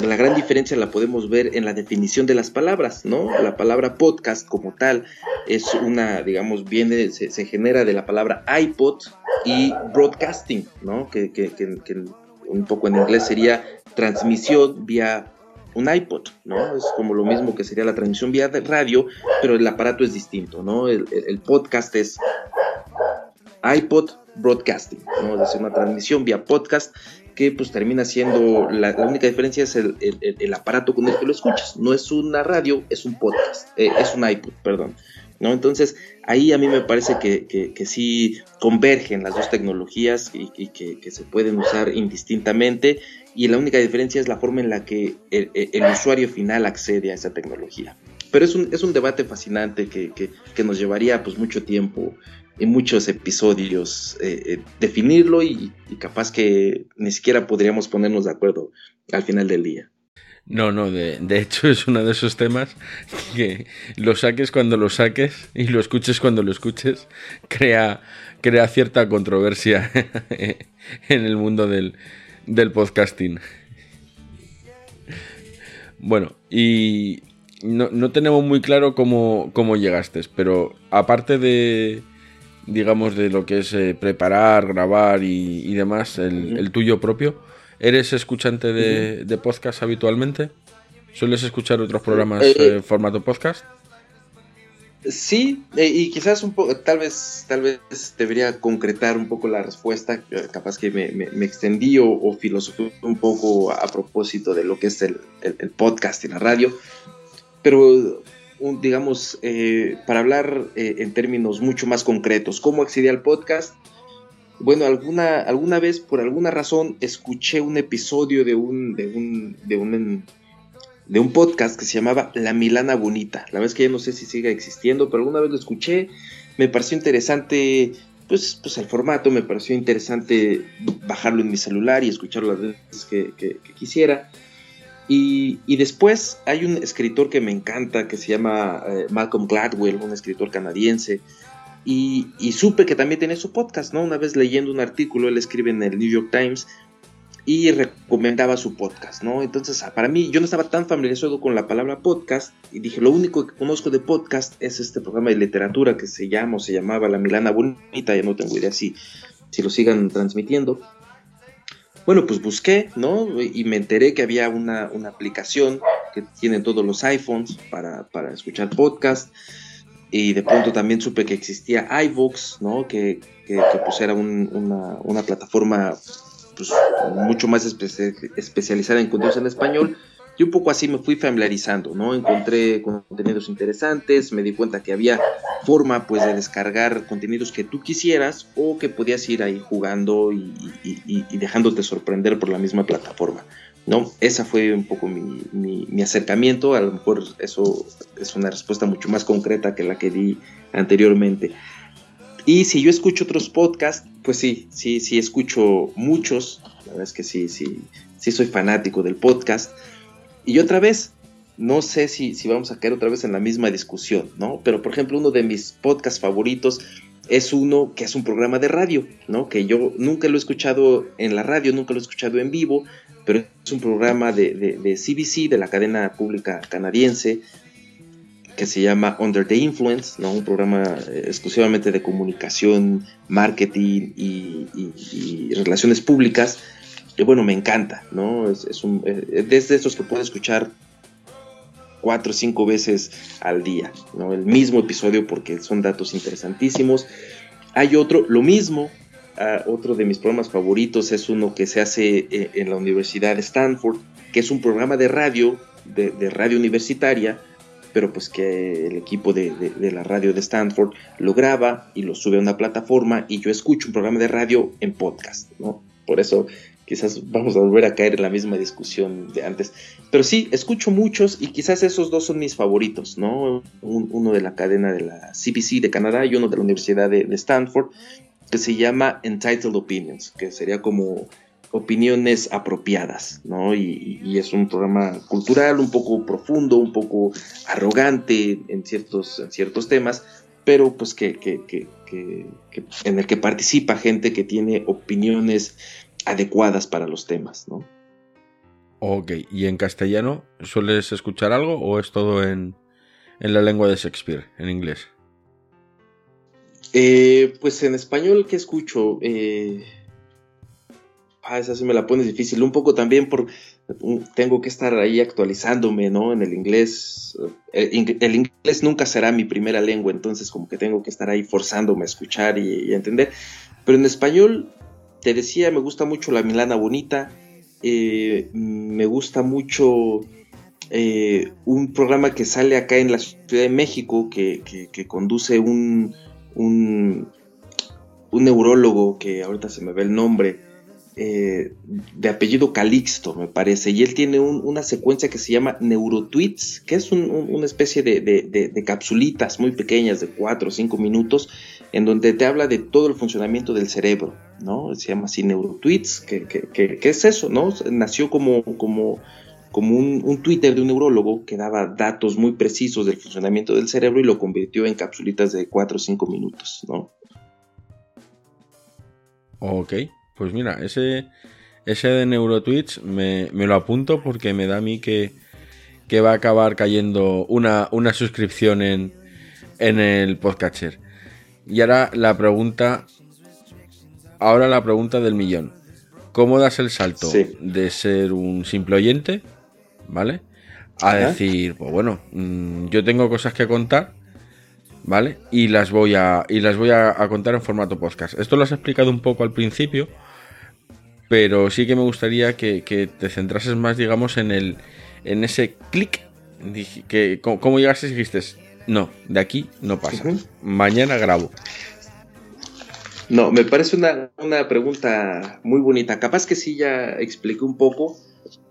[0.01, 3.31] la gran diferencia la podemos ver en la definición de las palabras, ¿no?
[3.41, 5.05] La palabra podcast como tal
[5.47, 9.01] es una, digamos, viene, se, genera de la palabra iPod
[9.45, 11.09] y broadcasting, ¿no?
[11.11, 11.31] Que,
[12.47, 15.33] un poco en inglés sería transmisión vía
[15.75, 16.77] un iPod, ¿no?
[16.77, 19.07] Es como lo mismo que sería la transmisión vía radio,
[19.41, 20.89] pero el aparato es distinto, ¿no?
[20.89, 22.19] El, el podcast es
[23.63, 25.35] iPod broadcasting, ¿no?
[25.35, 26.95] Es decir, una transmisión vía podcast
[27.35, 31.77] que pues termina siendo, la, única diferencia es el, aparato con el que lo escuchas,
[31.77, 34.95] no es una radio, es un podcast, eh, es un iPod, perdón.
[35.41, 35.53] ¿No?
[35.53, 41.11] Entonces, ahí a mí me parece que, que, sí convergen las dos tecnologías y, que,
[41.11, 43.01] se pueden usar indistintamente
[43.35, 45.51] y la única diferencia es la forma en la que el,
[45.93, 47.97] usuario final accede a esa tecnología.
[48.31, 50.31] Pero es un, es un debate fascinante que,
[50.65, 52.15] nos llevaría pues mucho tiempo
[52.59, 58.71] en muchos episodios eh, eh, definirlo y, capaz que ni siquiera podríamos ponernos de acuerdo
[59.13, 59.91] al final del día.
[60.47, 62.77] No, no, de, hecho es uno de esos temas
[63.35, 67.09] que lo saques cuando lo saques y lo escuches cuando lo escuches,
[67.49, 68.03] crea,
[68.43, 69.91] crea cierta controversia
[71.09, 71.95] en el mundo del,
[72.47, 73.41] del podcasting.
[75.99, 77.23] Bueno, y
[77.63, 82.03] no, no tenemos muy claro cómo, cómo llegaste, pero aparte de,
[82.67, 87.41] digamos, de lo que es eh, preparar, grabar y, demás, el, tuyo propio.
[87.79, 90.51] ¿Eres escuchante de, podcast habitualmente?
[91.13, 93.65] ¿Sueles escuchar otros programas en eh, eh, formato podcast?
[95.07, 97.81] Sí, y quizás un poco, tal vez, tal vez
[98.17, 102.39] debería concretar un poco la respuesta, capaz que me, me, extendí o, o
[103.03, 106.75] un poco a, propósito de lo que es el, el podcast y la radio,
[107.63, 108.23] pero
[108.73, 113.75] digamos, eh, para hablar eh, en términos mucho más concretos, ¿cómo accedí al podcast?
[114.59, 119.77] Bueno, alguna, alguna vez, por alguna razón, escuché un episodio de un, de un, de
[119.77, 120.25] un,
[121.07, 123.41] de un podcast que se llamaba La Milana Bonita.
[123.49, 126.09] La verdad es que ya no sé si sigue existiendo, pero alguna vez lo escuché,
[126.57, 127.93] me pareció interesante
[128.29, 130.65] pues, pues el formato, me pareció interesante
[131.07, 134.31] bajarlo en mi celular y escucharlo las veces que quisiera.
[135.07, 140.13] Y, después hay un escritor que me encanta que se llama eh, Malcolm Gladwell, un
[140.13, 141.21] escritor canadiense.
[141.85, 144.03] Y, supe que también tiene su podcast, ¿no?
[144.03, 146.67] Una vez leyendo un artículo, él escribe en el New York Times
[147.47, 149.43] y recomendaba su podcast, ¿no?
[149.43, 153.03] Entonces, ah, para mí, yo no estaba tan familiarizado con la palabra podcast y dije,
[153.03, 156.61] lo único que conozco de podcast es este programa de literatura que se llama o
[156.61, 158.95] se llamaba La Milana Bonita, ya no tengo idea si,
[159.51, 160.81] si lo sigan transmitiendo.
[162.07, 163.41] Bueno, pues busqué, ¿no?
[163.41, 165.81] Y me enteré que había una, aplicación
[166.13, 169.33] que tienen todos los iPhones para, escuchar podcast.
[170.11, 172.87] Y de pronto también supe que existía iVoox, ¿no?
[172.87, 175.95] Que, que, pues era una, una, plataforma
[176.57, 176.73] pues,
[177.15, 179.97] mucho más especializada en contenidos en español
[180.37, 182.15] y un poco así me fui familiarizando, ¿no?
[182.15, 185.21] Encontré contenidos interesantes, me di cuenta que había
[185.65, 190.53] forma pues de descargar contenidos que tú quisieras o que podías ir ahí jugando y,
[191.39, 193.45] dejándote sorprender por la misma plataforma,
[193.87, 194.11] ¿no?
[194.21, 197.87] Esa fue un poco mi, acercamiento, a lo mejor eso
[198.21, 200.39] es una respuesta mucho más concreta que la que di
[200.73, 201.53] anteriormente.
[202.47, 206.61] Y si yo escucho otros podcasts, pues sí, sí, sí escucho muchos.
[206.85, 207.79] La verdad es que sí, sí,
[208.19, 209.71] sí soy fanático del podcast.
[210.45, 211.13] Y otra vez,
[211.57, 214.61] no sé si, si vamos a caer otra vez en la misma discusión, ¿no?
[214.65, 216.81] Pero por ejemplo, uno de mis podcasts favoritos
[217.29, 219.49] es uno que es un programa de radio, ¿no?
[219.49, 222.85] Que yo nunca lo he escuchado en la radio, nunca lo he escuchado en vivo,
[223.25, 227.41] pero es un programa de, de, CBC, de la cadena pública canadiense,
[228.57, 230.33] que se llama Under the Influence, ¿no?
[230.33, 236.59] Un programa eh, exclusivamente de comunicación, marketing y, relaciones públicas.
[237.17, 238.51] Y bueno, me encanta, ¿no?
[238.51, 240.71] Es, es un, eh, desde esos que puedo escuchar
[242.05, 244.35] cuatro o cinco veces al día, ¿no?
[244.35, 247.07] El mismo episodio porque son datos interesantísimos.
[247.73, 248.91] Hay otro, lo mismo,
[249.39, 253.35] ah, otro de mis programas favoritos es uno que se hace eh, en la Universidad
[253.35, 253.97] de Stanford,
[254.33, 257.39] que es un programa de radio, de, radio universitaria,
[257.95, 262.15] pero pues que el equipo de, de, la radio de Stanford lo graba y lo
[262.15, 265.83] sube a una plataforma y yo escucho un programa de radio en podcast, ¿no?
[266.07, 266.47] Por eso
[266.87, 269.73] quizás vamos a volver a caer en la misma discusión de antes.
[270.11, 273.63] Pero sí, escucho muchos y quizás esos dos son mis favoritos, ¿no?
[273.83, 277.27] uno de la cadena de la CBC de Canadá y uno de la Universidad de,
[277.35, 277.91] Stanford,
[278.51, 281.29] que se llama Entitled Opinions, que sería como
[281.73, 283.75] opiniones apropiadas, ¿no?
[283.75, 287.33] Y, es un programa cultural un poco profundo, un poco
[287.67, 290.25] arrogante en ciertos, en ciertos temas,
[290.65, 291.39] pero pues que,
[293.05, 295.77] en el que participa gente que tiene opiniones
[296.27, 297.85] adecuadas para los temas, ¿no?
[299.07, 302.75] Ok, ¿y en castellano sueles escuchar algo o es todo en,
[303.39, 305.09] la lengua de Shakespeare, en inglés?
[306.95, 309.19] Eh, pues en español, ¿qué escucho?
[309.21, 309.85] Eh,
[311.43, 312.63] ah, esa sí me la pones difícil.
[312.63, 313.47] Un poco también por.
[314.35, 316.33] Tengo que estar ahí actualizándome, ¿no?
[316.33, 317.37] En el inglés.
[317.75, 321.43] Eh, el, inglés nunca será mi primera lengua, entonces, como que tengo que estar ahí
[321.43, 323.33] forzándome a escuchar y, y a entender.
[323.85, 324.73] Pero en español,
[325.25, 327.33] te decía, me gusta mucho La Milana Bonita,
[327.83, 330.21] eh, me gusta mucho
[330.91, 334.63] eh, un programa que sale acá en la Ciudad de México que,
[335.09, 336.15] conduce un,
[336.55, 337.33] un,
[338.33, 340.61] neurólogo que ahorita se me ve el nombre,
[341.17, 346.81] eh, de apellido Calixto, me parece, y él tiene una secuencia que se llama Neurotweets,
[346.81, 351.49] que es una especie de, de, capsulitas muy pequeñas de 4 o 5 minutos,
[351.95, 354.93] en donde te habla de todo el funcionamiento del cerebro, ¿no?
[354.97, 357.49] Se llama así Neurotweets, que, es eso.
[357.89, 358.65] Nació como,
[359.77, 364.25] un, Twitter de un neurólogo que daba datos muy precisos del funcionamiento del cerebro y
[364.25, 367.13] lo convirtió en capsulitas de 4 o 5 minutos, ¿no?
[369.61, 369.95] Ok,
[370.35, 371.29] pues mira, ese,
[371.87, 375.31] ese de Neurotweets me, lo apunto porque me da a mí que,
[376.21, 379.13] va a acabar cayendo una, suscripción en
[379.79, 381.04] el podcatcher.
[381.67, 383.07] Y ahora la pregunta.
[384.39, 385.73] Ahora la pregunta del millón.
[386.33, 389.43] ¿Cómo das el salto de ser un simple oyente,
[390.09, 390.41] ¿vale?
[391.01, 394.13] A decir, pues bueno, mm, yo tengo cosas que contar,
[395.05, 395.39] ¿vale?
[395.51, 396.45] Y las voy a.
[396.49, 398.39] Y las voy a, contar en formato podcast.
[398.39, 400.09] Esto lo has explicado un poco al principio.
[401.29, 404.77] Pero sí que me gustaría que, te centrases más, digamos, en el.
[405.25, 406.21] en ese clic.
[407.09, 408.41] Que, ¿Cómo llegaste y dijiste?
[408.87, 410.25] No, de aquí no pasa.
[410.63, 411.51] Mañana grabo.
[413.29, 414.31] No, me parece una,
[414.69, 416.21] pregunta muy bonita.
[416.21, 418.19] Capaz que sí ya expliqué un poco,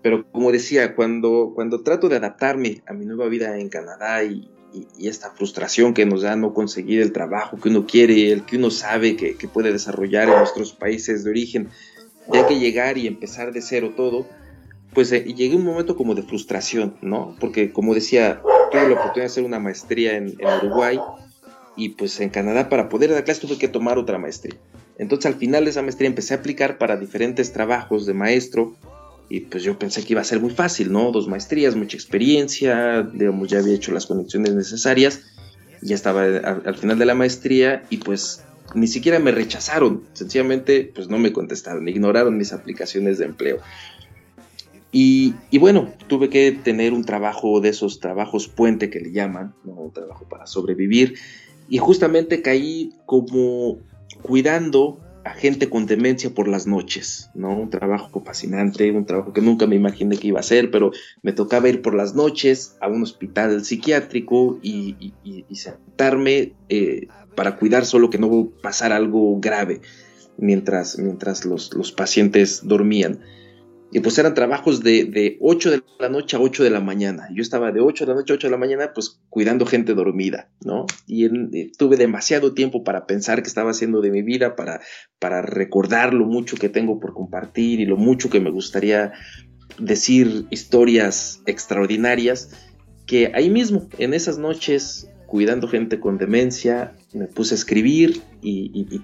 [0.02, 4.50] pero como decía, cuando, cuando trato de adaptarme a mi nueva vida en Canadá y,
[4.98, 8.72] esta frustración que nos da no conseguir el trabajo que uno quiere, el que uno
[8.72, 11.68] sabe que, que puede desarrollar en nuestros países de origen,
[12.32, 14.26] ya que llegar y empezar de cero todo,
[14.94, 17.36] pues eh, llegué a un momento como de frustración, ¿no?
[17.40, 20.98] Porque como decía, tuve la oportunidad de hacer una maestría en, Uruguay
[21.76, 24.56] y pues en Canadá para poder dar clases tuve que tomar otra maestría.
[24.98, 28.76] Entonces al final de esa maestría empecé a aplicar para diferentes trabajos de maestro
[29.28, 31.10] y pues yo pensé que iba a ser muy fácil, ¿no?
[31.10, 35.22] Dos maestrías, mucha experiencia, digamos, ya había hecho las conexiones necesarias,
[35.82, 41.08] ya estaba al final de la maestría y pues ni siquiera me rechazaron, sencillamente pues
[41.08, 43.58] no me contestaron, ignoraron mis aplicaciones de empleo.
[44.96, 49.92] Y, bueno, tuve que tener un trabajo de esos trabajos puente que le llaman, un
[49.92, 51.14] trabajo para sobrevivir.
[51.68, 53.78] Y justamente caí como
[54.22, 57.58] cuidando a gente con demencia por las noches, ¿no?
[57.58, 61.32] Un trabajo fascinante, un trabajo que nunca me imaginé que iba a hacer, pero me
[61.32, 65.12] tocaba ir por las noches a un hospital psiquiátrico y,
[65.54, 69.80] sentarme eh, para cuidar solo que no pasara algo grave
[70.36, 73.18] mientras, mientras los, los pacientes dormían.
[73.94, 77.28] Y pues eran trabajos de, de 8 de la noche a 8 de la mañana.
[77.32, 79.94] Yo estaba de 8 de la noche a 8 de la mañana pues cuidando gente
[79.94, 80.86] dormida, ¿no?
[81.06, 84.80] Y eh, tuve demasiado tiempo para pensar qué estaba haciendo de mi vida, para,
[85.20, 89.12] para recordar lo mucho que tengo por compartir y lo mucho que me gustaría
[89.78, 92.50] decir historias extraordinarias,
[93.06, 98.70] que ahí mismo, en esas noches, cuidando gente con demencia, me puse a escribir y,
[98.72, 99.00] y,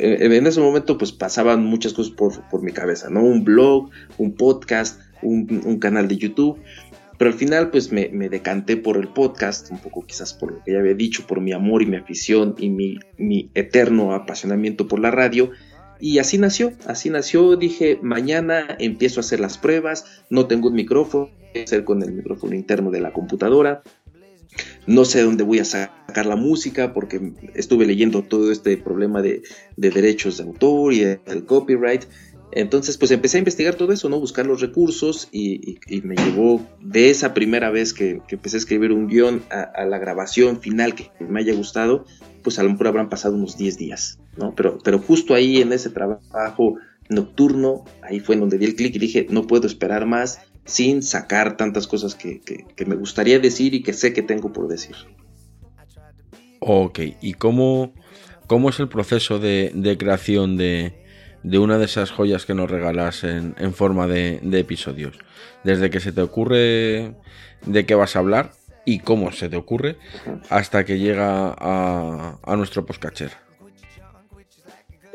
[0.00, 3.22] en ese momento pues pasaban muchas cosas por, mi cabeza, ¿no?
[3.22, 6.58] Un blog, un podcast, un, canal de YouTube,
[7.16, 10.72] pero al final pues me, decanté por el podcast, un poco quizás por lo que
[10.72, 14.98] ya había dicho, por mi amor y mi afición y mi, mi eterno apasionamiento por
[14.98, 15.52] la radio.
[16.00, 20.74] Y así nació, así nació, dije, mañana empiezo a hacer las pruebas, no tengo un
[20.74, 23.84] micrófono, voy a hacer con el micrófono interno de la computadora,
[24.86, 29.42] no sé dónde voy a sacar la música porque estuve leyendo todo este problema de,
[29.76, 32.04] derechos de autor y del copyright.
[32.54, 34.20] Entonces, pues empecé a investigar todo eso, ¿no?
[34.20, 39.06] Buscar los recursos y, me llevó de esa primera vez que, empecé a escribir un
[39.06, 42.04] guion a, la grabación final que me haya gustado,
[42.42, 44.54] pues a lo mejor habrán pasado unos 10 días, ¿no?
[44.54, 46.76] Pero, pero justo ahí en ese trabajo
[47.08, 51.02] nocturno, ahí fue en donde di el clic y dije, no puedo esperar más, sin
[51.02, 52.40] sacar tantas cosas que,
[52.86, 54.96] me gustaría decir y que sé que tengo por decir.
[56.60, 57.92] Ok, ¿y cómo,
[58.46, 60.94] cómo es el proceso de, creación de,
[61.44, 65.18] una de esas joyas que nos regalas en, forma de, episodios?
[65.64, 67.14] Desde que se te ocurre
[67.66, 68.52] de qué vas a hablar
[68.84, 69.96] y cómo se te ocurre
[70.48, 73.32] hasta que llega a, nuestro postcacher.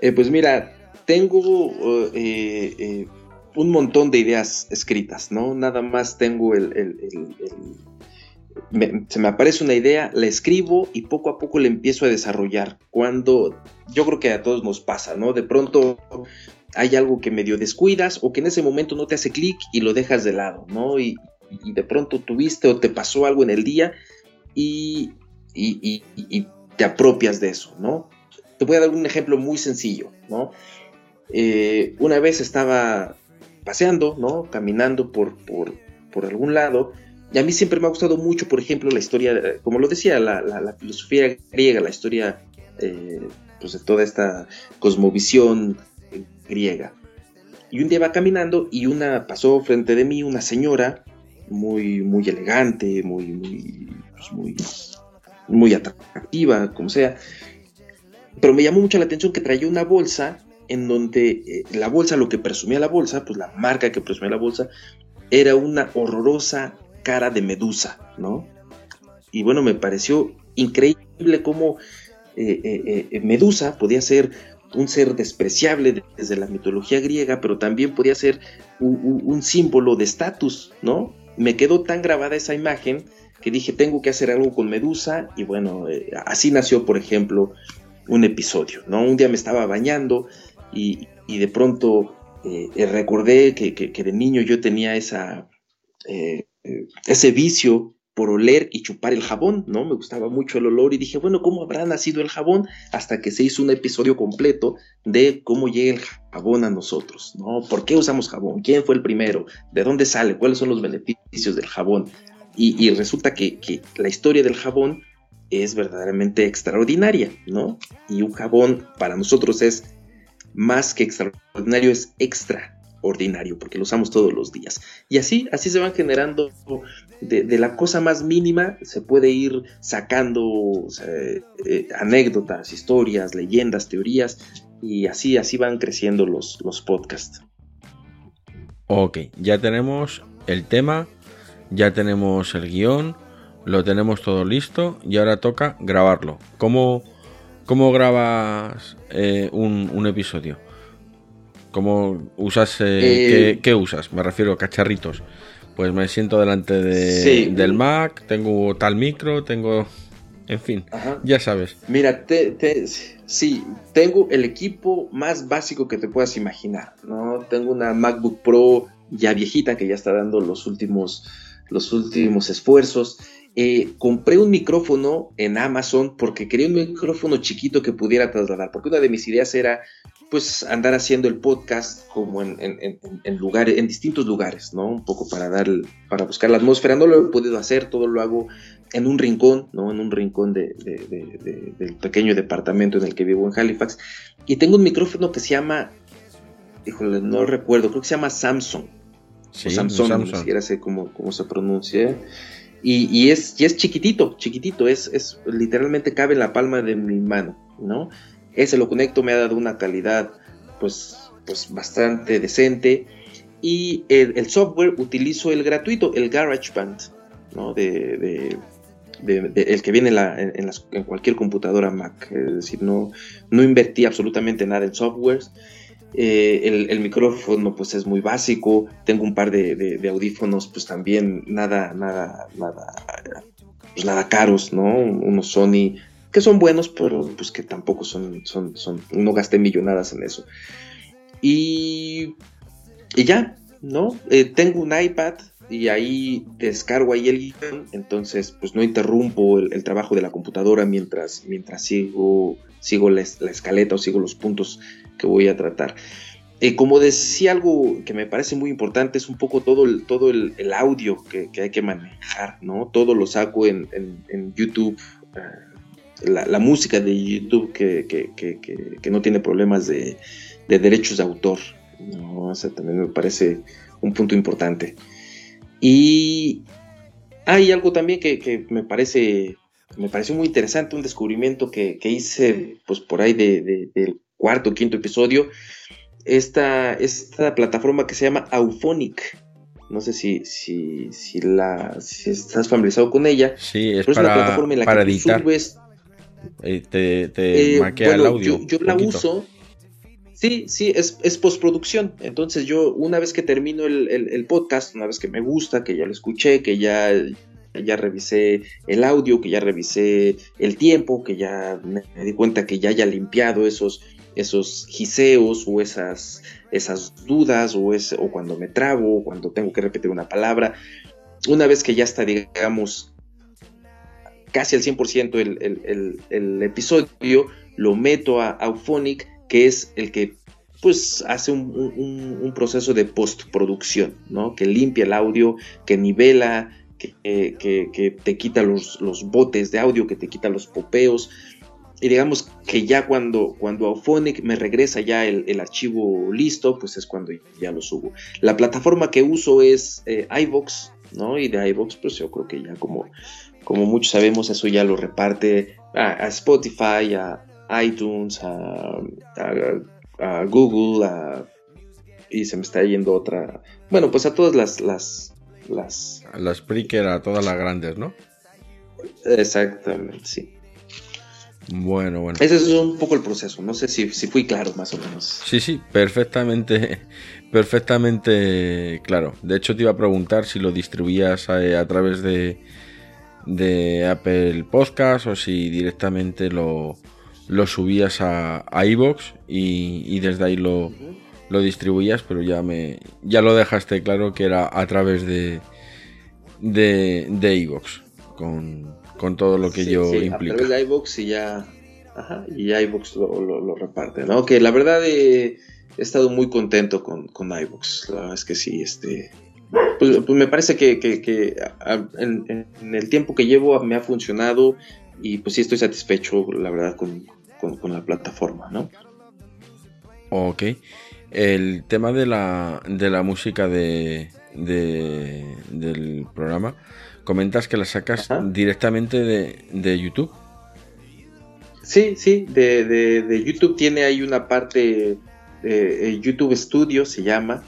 [0.02, 3.08] Eh, pues mira, tengo eh, eh,
[3.58, 5.56] un montón de ideas escritas, ¿no?
[5.56, 6.96] Nada más tengo el...
[9.10, 12.78] se me aparece una idea, la escribo y poco a poco la empiezo a desarrollar.
[12.92, 13.60] Cuando
[13.92, 15.34] yo creo que a todos nos pasa, ¿no?
[15.34, 15.98] De pronto
[16.76, 19.82] hay algo que medio descuidas o que en ese momento no te hace clic y
[19.82, 21.00] lo dejas de lado, ¿no?
[21.00, 21.18] Y,
[21.50, 23.94] de pronto tuviste o te pasó algo en el día
[24.54, 25.14] y,
[26.76, 28.08] te apropias de eso, ¿no?
[28.60, 30.52] Te voy a dar un ejemplo muy sencillo, ¿no?
[31.34, 33.16] Eh, una vez estaba
[33.68, 34.50] paseando, ¿no?
[34.50, 35.74] Caminando por, por,
[36.26, 36.94] algún lado.
[37.34, 40.20] Y a mí siempre me ha gustado mucho, por ejemplo, la historia, como lo decía,
[40.20, 42.40] la, filosofía griega, la historia
[42.80, 43.28] eh,
[43.60, 44.48] pues de toda esta
[44.80, 45.78] cosmovisión
[46.48, 46.94] griega.
[47.70, 51.04] Y un día va caminando y una pasó frente de mí una señora
[51.50, 54.56] muy, muy elegante, muy, muy, pues muy,
[55.50, 57.18] muy atractiva, como sea.
[58.40, 62.18] Pero me llamó mucho la atención que traía una bolsa en donde eh, la bolsa,
[62.18, 64.70] lo que presumía la bolsa, pues la marca que presumía la bolsa,
[65.32, 68.48] era una horrorosa cara de medusa, ¿no?
[69.32, 71.78] Y bueno, me pareció increíble cómo
[72.36, 74.32] eh, eh, Medusa podía ser
[74.74, 78.40] un ser despreciable desde la mitología griega, pero también podía ser
[78.80, 81.14] un, símbolo de estatus, ¿no?
[81.38, 83.06] Me quedó tan grabada esa imagen
[83.42, 85.86] que dije, tengo que hacer algo con Medusa, y bueno,
[86.26, 87.54] así nació, por ejemplo,
[88.08, 89.04] un episodio, ¿no?
[89.04, 90.28] Un día me estaba bañando
[90.74, 95.50] y, de pronto eh, eh, recordé que, de niño yo tenía esa,
[96.08, 96.48] eh,
[97.06, 99.86] ese vicio por oler y chupar el jabón, ¿no?
[99.86, 102.68] Me gustaba mucho el olor y dije, bueno, ¿cómo habrá nacido el jabón?
[102.92, 104.76] Hasta que se hizo un episodio completo
[105.06, 106.02] de cómo llega el
[106.32, 107.62] jabón a nosotros, ¿no?
[107.70, 108.62] ¿Por qué usamos jabón?
[108.64, 109.46] ¿Quién fue el primero?
[109.72, 110.40] ¿De dónde sale?
[110.40, 112.06] ¿Cuáles son los beneficios del jabón?
[112.60, 115.04] Y, resulta que, que, la historia del jabón
[115.52, 117.78] es verdaderamente extraordinaria, ¿no?
[118.10, 119.84] Y un jabón para nosotros es
[120.58, 124.82] más que extraordinario, es extraordinario, porque lo usamos todos los días.
[125.08, 126.50] Y así, así se van generando,
[127.22, 134.40] de, la cosa más mínima se puede ir sacando eh, anécdotas, historias, leyendas, teorías,
[134.82, 137.42] y así, así van creciendo los, los podcasts.
[138.88, 141.08] Ok, ya tenemos el tema,
[141.70, 143.16] ya tenemos el guion,
[143.66, 146.40] lo tenemos todo listo y ahora toca grabarlo.
[146.58, 147.04] ¿Cómo,
[147.68, 150.58] cómo grabas eh, un, episodio?
[151.70, 152.82] ¿Cómo usas?
[152.82, 154.12] Eh, eh, ¿qué, usas?
[154.12, 155.22] Me refiero a cacharritos.
[155.76, 159.86] Pues me siento delante de, del Mac, tengo tal micro, tengo.
[160.48, 160.86] En fin,
[161.24, 161.76] ya sabes.
[161.90, 162.26] Mira,
[163.26, 166.96] sí, tengo el equipo más básico que te puedas imaginar.
[167.04, 167.46] ¿no?
[167.50, 171.26] Tengo una MacBook Pro ya viejita que ya está dando los últimos,
[171.70, 173.20] los últimos esfuerzos.
[173.60, 178.90] Eh, compré un micrófono en Amazon porque quería un micrófono chiquito que pudiera trasladar, porque
[178.90, 179.82] una de mis ideas era
[180.30, 182.60] pues andar haciendo el podcast como en,
[183.40, 184.86] lugares, en distintos lugares, ¿no?
[184.86, 185.68] Un poco para dar,
[186.08, 186.96] para buscar la atmósfera.
[186.96, 188.48] No lo he podido hacer, todo lo hago
[188.94, 189.90] en un rincón, ¿no?
[189.90, 190.76] En un rincón del
[192.00, 193.98] pequeño departamento en el que vivo en Halifax.
[194.46, 195.90] Y tengo un micrófono que se llama,
[196.86, 198.84] híjole, no recuerdo, creo que se llama Samsung
[199.52, 200.32] Sí, o un Samsung, Samsung.
[200.32, 202.16] ni siquiera sé cómo, cómo se pronuncia.
[202.84, 206.96] Y, y es, y es chiquitito, chiquitito, es, es literalmente cabe en la palma de
[206.96, 208.10] mi mano, ¿no?
[208.54, 210.32] Ese lo conecto, me ha dado una calidad
[210.80, 213.08] pues, pues bastante decente.
[213.62, 217.00] Y el, software utilizo el gratuito, el GarageBand,
[217.56, 217.74] ¿no?
[217.74, 218.58] De, de-
[219.56, 222.32] el que viene en, la- en las- en cualquier computadora Mac.
[222.32, 223.12] Es decir, no,
[223.50, 225.52] no invertí absolutamente nada en softwares.
[226.14, 228.88] Eh, el, micrófono pues es muy básico.
[229.06, 232.96] Tengo un par de, audífonos pues también nada, nada, nada,
[233.94, 234.84] pues nada caros, ¿no?
[234.84, 235.96] Unos Sony
[236.32, 238.74] que son buenos, pero pues que tampoco son, son,
[239.12, 240.46] no gasté millonadas en eso.
[241.42, 242.36] Y,
[243.16, 244.16] y ya, ¿no?
[244.30, 245.36] Eh, tengo un iPad
[245.70, 250.86] y ahí descargo ahí el guion, entonces pues no interrumpo el, trabajo de la computadora
[250.86, 254.80] mientras, mientras sigo, sigo la, la escaleta o sigo los puntos
[255.18, 255.96] que voy a tratar.
[256.60, 260.32] Eh, como decía algo que me parece muy importante es un poco todo el, todo
[260.32, 262.90] el, el audio que, que hay que manejar, ¿no?
[262.92, 264.98] Todo lo saco en, en- en YouTube,
[265.36, 270.18] eh, la, la música de YouTube que, que- que- no tiene problemas de,
[270.68, 271.60] de derechos de autor,
[272.00, 272.48] ¿no?
[272.50, 273.60] O sea, también me parece
[274.02, 274.96] un punto importante.
[275.80, 276.64] Y
[277.46, 279.56] hay algo también que, que me parece
[279.96, 283.92] me pareció muy interesante, un descubrimiento que, que hice pues por ahí de-
[284.38, 285.50] cuarto o quinto episodio,
[286.26, 289.38] esta, esta plataforma que se llama Auphonic.
[289.90, 293.56] No sé si, si, si, la, si estás familiarizado con ella.
[293.58, 295.42] Sí, es Pero es una para, plataforma en la para que editar.
[295.42, 295.78] subes
[296.62, 298.60] Eh, te te eh, maquea bueno, el audio.
[298.68, 299.46] Yo, yo la uso.
[300.34, 302.14] Sí, sí, es, es postproducción.
[302.20, 305.84] Entonces yo, una vez que termino el, el- el podcast, una vez que me gusta,
[305.86, 307.12] que ya lo escuché, que ya,
[307.84, 312.66] ya revisé el audio, que ya revisé el tiempo, que ya me, me di cuenta
[312.68, 314.02] que ya haya limpiado esos,
[314.40, 319.72] esos giseos o esas, esas dudas o, es, o cuando me trabo o cuando tengo
[319.74, 320.74] que repetir una palabra.
[321.48, 323.14] Una vez que ya está, digamos,
[324.52, 330.36] casi al 100% el, el, el, episodio, lo meto a Auphonic, que es el que
[330.82, 331.72] pues hace un,
[332.42, 334.56] un- proceso de postproducción, ¿no?
[334.56, 339.80] Que limpia el audio, que nivela, que, que- que te quita los, los botes de
[339.80, 341.30] audio, que te quita los popeos.
[342.00, 346.96] Y digamos que ya cuando, cuando Auphonic me regresa ya el, el archivo listo, pues
[346.98, 348.12] es cuando ya lo subo.
[348.42, 351.40] La plataforma que uso es eh, iVox, ¿no?
[351.40, 353.10] Y de iVox, pues yo creo que ya como,
[353.64, 357.44] como muchos sabemos, eso ya lo reparte a, a Spotify, a
[357.84, 359.00] iTunes, a,
[359.38, 359.82] a-
[360.20, 361.46] a Google, a-
[362.30, 363.64] y se me está yendo otra.
[363.90, 365.34] Bueno, pues a todas las, las,
[365.68, 366.24] las.
[366.38, 368.14] La Spreaker a todas las grandes, ¿no?
[369.26, 370.54] Exactamente, sí.
[371.70, 372.38] Bueno, bueno.
[372.42, 373.62] Ese es un poco el proceso.
[373.62, 375.42] No sé si, si fui claro, más o menos.
[375.46, 377.00] Sí, sí, perfectamente,
[377.52, 379.34] perfectamente claro.
[379.42, 382.62] De hecho, te iba a preguntar si lo distribuías a, a través de,
[383.46, 386.98] de Apple Podcast o si directamente lo,
[387.48, 390.92] lo subías a, a iVoox y, y desde ahí lo,
[391.50, 395.60] lo distribuías, pero ya me ya lo dejaste claro que era a través de
[396.60, 398.02] de, de iVoox,
[398.36, 400.54] con, con todo lo que Sí, yo sí, implica.
[400.54, 401.68] A través de iVoox y ya.
[402.16, 404.46] Ajá, y iVoox lo, lo, lo reparte, ¿no?
[404.46, 405.58] Que la verdad eh,
[405.98, 408.10] he estado muy contento con, con iVoox.
[408.10, 409.30] La verdad es que sí, este.
[410.00, 413.96] Pues, pues me parece que, que- que, a- en, en el tiempo que llevo me
[413.96, 414.78] ha funcionado
[415.22, 417.26] y pues sí estoy satisfecho, la verdad, con,
[417.60, 418.90] con- con la plataforma, ¿no?
[420.30, 420.64] Ok.
[421.32, 426.76] El tema de la, de la música de, de- del programa,
[427.28, 428.42] comentas que la sacas Ajá.
[428.44, 430.32] directamente de, de YouTube.
[431.84, 435.18] Sí, sí, de, de- de YouTube tiene ahí una parte, eh,
[435.64, 437.64] eh, YouTube Studio se llama,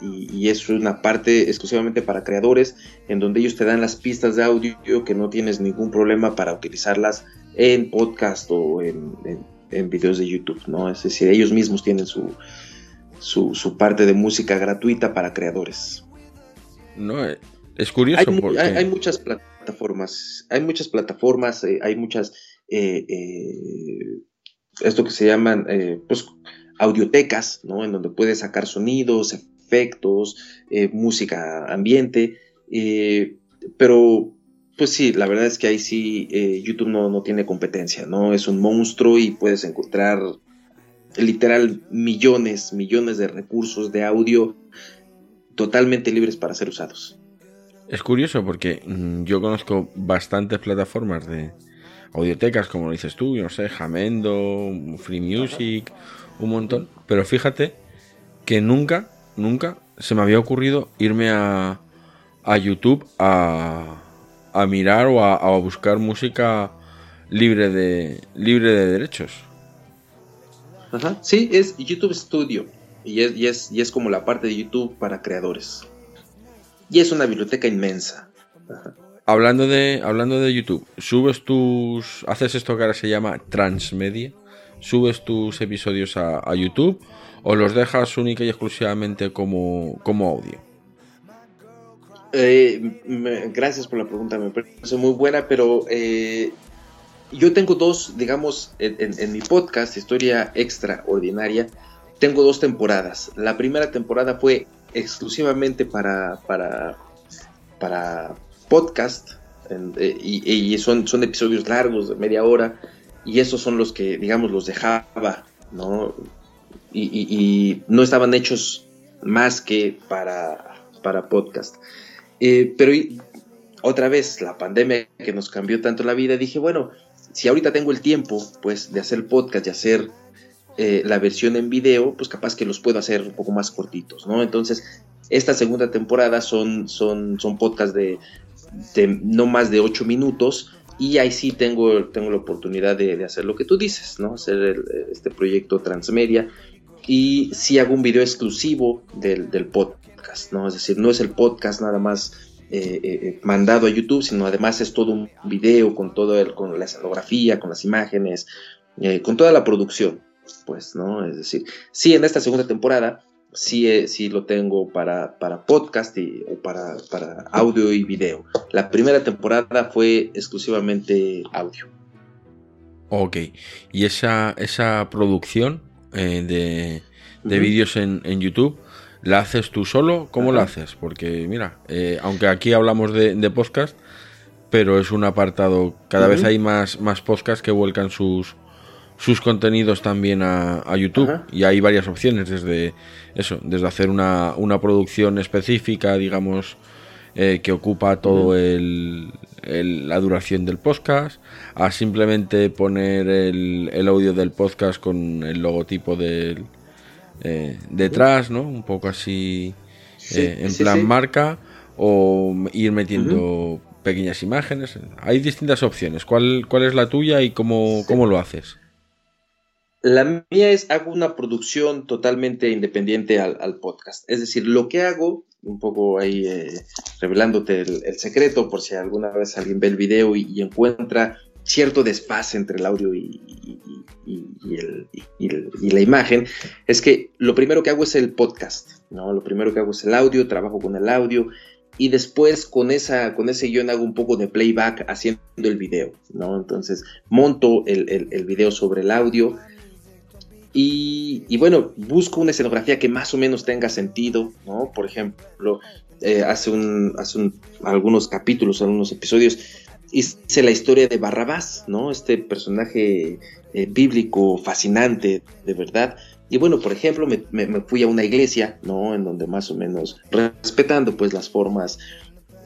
[0.00, 2.76] y, y es una parte exclusivamente para creadores,
[3.08, 6.52] en donde ellos te dan las pistas de audio que no tienes ningún problema para
[6.54, 7.24] utilizarlas
[7.56, 10.88] en podcast o en, en- en videos de YouTube, ¿no?
[10.90, 12.34] Es decir, ellos mismos tienen su,
[13.18, 16.04] su, su parte de música gratuita para creadores.
[16.96, 17.38] No, Eh,
[17.78, 22.32] es curioso Hay, porque hay- hay muchas plataformas, hay muchas plataformas, eh, hay muchas,
[22.68, 24.22] eh, eh,
[24.82, 25.66] esto que se llaman,
[26.06, 26.26] pues,
[26.78, 27.84] audiotecas, ¿no?
[27.84, 30.36] En donde puedes sacar sonidos, efectos,
[30.92, 32.36] música ambiente,
[33.76, 34.34] pero,
[34.76, 38.32] pues sí, la verdad es que ahí sí eh, YouTube no, no tiene competencia, ¿no?
[38.32, 40.20] Es un monstruo y puedes encontrar
[41.16, 44.56] literal millones, millones de recursos de audio
[45.56, 47.18] totalmente libres para ser usados.
[47.88, 51.52] Es curioso porque mm, yo conozco bastantes plataformas de
[52.12, 55.92] audiotecas, como lo dices tú, yo no sé, Jamendo, Free Music,
[56.38, 56.88] un montón.
[57.06, 57.74] Pero fíjate
[58.44, 61.80] que nunca, nunca se me había ocurrido irme a,
[62.44, 64.02] a YouTube a,
[64.52, 66.72] a mirar o a, a buscar música
[67.30, 69.32] libre de, libre de derechos.
[70.92, 71.18] Ajá.
[71.22, 72.66] Sí, es YouTube Studio.
[73.04, 75.86] Y es, y, es, y es como la parte de YouTube para creadores.
[76.90, 78.30] Y es una biblioteca inmensa.
[78.70, 78.94] Ajá.
[79.26, 82.24] Hablando de, hablando de YouTube, subes tus.
[82.26, 84.32] Haces esto que ahora se llama transmedia.
[84.80, 86.98] Subes tus episodios a, a YouTube
[87.42, 90.60] o los dejas única y exclusivamente como, como audio.
[92.32, 96.52] Eh, me- gracias por la pregunta, me parece muy buena, pero eh,
[97.32, 101.68] yo tengo dos, digamos, en, en- en mi podcast, Historia Extraordinaria,
[102.18, 103.30] tengo dos temporadas.
[103.36, 106.98] La primera temporada fue exclusivamente para, para,
[107.78, 108.34] para
[108.68, 109.32] podcast,
[109.70, 112.80] eh, y, son, son episodios largos, de media hora,
[113.24, 116.14] y esos son los que, digamos, los dejaba, ¿no?
[116.92, 118.86] Y, no estaban hechos
[119.22, 121.76] más que para, para podcast.
[122.40, 122.92] Eh, pero
[123.82, 126.90] otra vez, la pandemia que nos cambió tanto la vida, dije, bueno,
[127.32, 130.10] si ahorita tengo el tiempo, pues, de hacer podcast y hacer
[130.78, 134.26] eh, la versión en video, pues capaz que los puedo hacer un poco más cortitos,
[134.26, 134.42] ¿no?
[134.42, 138.18] Entonces, esta segunda temporada son, son, son podcasts de,
[139.22, 143.56] no más de 8 minutos y ahí sí tengo, tengo la oportunidad de, hacer lo
[143.56, 144.34] que tú dices, ¿no?
[144.34, 146.48] Hacer el- este proyecto transmedia
[147.06, 150.68] y sí hago un video exclusivo del, del podcast, ¿no?
[150.68, 152.32] Es decir, no es el podcast nada más
[152.70, 156.78] eh, eh, mandado a YouTube, sino además es todo un video con todo el, con
[156.78, 158.46] la escenografía, con las imágenes,
[159.00, 160.20] eh, con toda la producción,
[160.66, 161.24] pues, ¿no?
[161.24, 163.20] Es decir, sí en esta segunda temporada
[163.52, 168.44] sí, eh, sí lo tengo para, para podcast y o para, para audio y video.
[168.72, 171.86] La primera temporada fue exclusivamente audio.
[173.08, 173.36] Ok.
[173.92, 175.82] Y esa, esa producción
[176.12, 177.02] eh, de,
[177.48, 178.78] de vídeos en, en YouTube,
[179.22, 180.28] ¿la haces tú solo?
[180.30, 180.94] ¿Cómo la haces?
[180.94, 183.96] Porque, mira, eh, aunque aquí hablamos de, de podcast,
[184.70, 188.54] pero es un apartado, cada vez hay más, más podcasts que vuelcan sus,
[189.18, 191.28] sus contenidos también a, a YouTube.
[191.28, 191.46] Ajá.
[191.52, 192.94] Y hay varias opciones, desde
[193.34, 196.76] eso, desde hacer una, una producción específica, digamos,
[197.34, 201.40] eh, que ocupa todo el, el- la duración del podcast,
[201.74, 206.64] a simplemente poner el, el audio del podcast con el logotipo del
[207.42, 208.62] eh, detrás, ¿no?
[208.62, 209.74] Un poco así
[210.16, 211.04] Sí, eh, en sí, plan sí.
[211.04, 211.58] marca
[211.96, 214.98] o ir metiendo pequeñas imágenes.
[215.20, 216.24] Hay distintas opciones.
[216.24, 218.77] ¿Cuál, cuál es la tuya y cómo, cómo lo haces?
[220.02, 224.24] La mía es, hago una producción totalmente independiente al, podcast.
[224.30, 226.84] Es decir, lo que hago, un poco ahí eh,
[227.20, 232.56] revelándote el, secreto, por si alguna vez alguien ve el video y, encuentra cierto desfase
[232.56, 233.40] entre el audio y,
[235.90, 236.46] la imagen,
[236.86, 239.32] es que lo primero que hago es el podcast, ¿no?
[239.32, 241.48] Lo primero que hago es el audio, trabajo con el audio
[241.96, 246.12] y después con, esa, con ese guion hago un poco de playback haciendo el video,
[246.32, 246.56] ¿no?
[246.56, 249.58] Entonces monto el- el video sobre el audio
[250.72, 254.92] y, bueno, busco una escenografía que más o menos tenga sentido, ¿no?
[254.94, 255.80] Por ejemplo,
[256.20, 259.58] eh, hace, un, hace un- algunos capítulos, algunos episodios,
[260.10, 262.10] hice la historia de Barrabás, ¿no?
[262.10, 263.38] Este personaje
[263.72, 266.16] eh, bíblico fascinante, de verdad.
[266.48, 269.14] Y bueno, por ejemplo, me, me- me fui a una iglesia, ¿no?
[269.14, 271.98] En donde más o menos, respetando pues las formas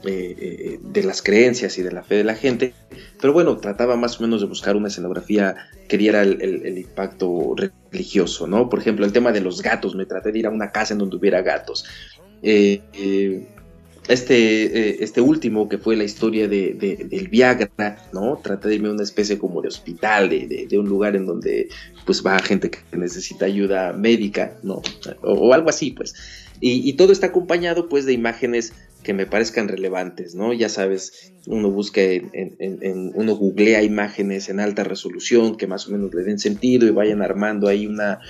[0.05, 2.74] eh, de las creencias y de la fe de la gente,
[3.20, 5.55] pero bueno, trataba más o menos de buscar una escenografía
[5.88, 7.55] que diera el, impacto
[7.90, 8.68] religioso, ¿no?
[8.68, 10.98] Por ejemplo, el tema de los gatos, me traté de ir a una casa en
[10.98, 11.84] donde hubiera gatos.
[12.42, 13.46] Eh, eh,
[14.09, 18.40] este, este último, que fue la historia de, de- del Viagra, ¿no?
[18.42, 21.68] Traté de irme a una especie como de hospital, de, un lugar en donde
[22.05, 24.82] pues va gente que necesita ayuda médica, ¿no?
[25.22, 26.14] O, algo así, pues.
[26.64, 28.72] Y todo está acompañado, pues, de imágenes
[29.03, 30.53] que me parezcan relevantes, ¿no?
[30.53, 35.88] Ya sabes, uno busca, en, en- en- uno googlea imágenes en alta resolución que más
[35.88, 38.20] o menos le den sentido y vayan armando ahí una,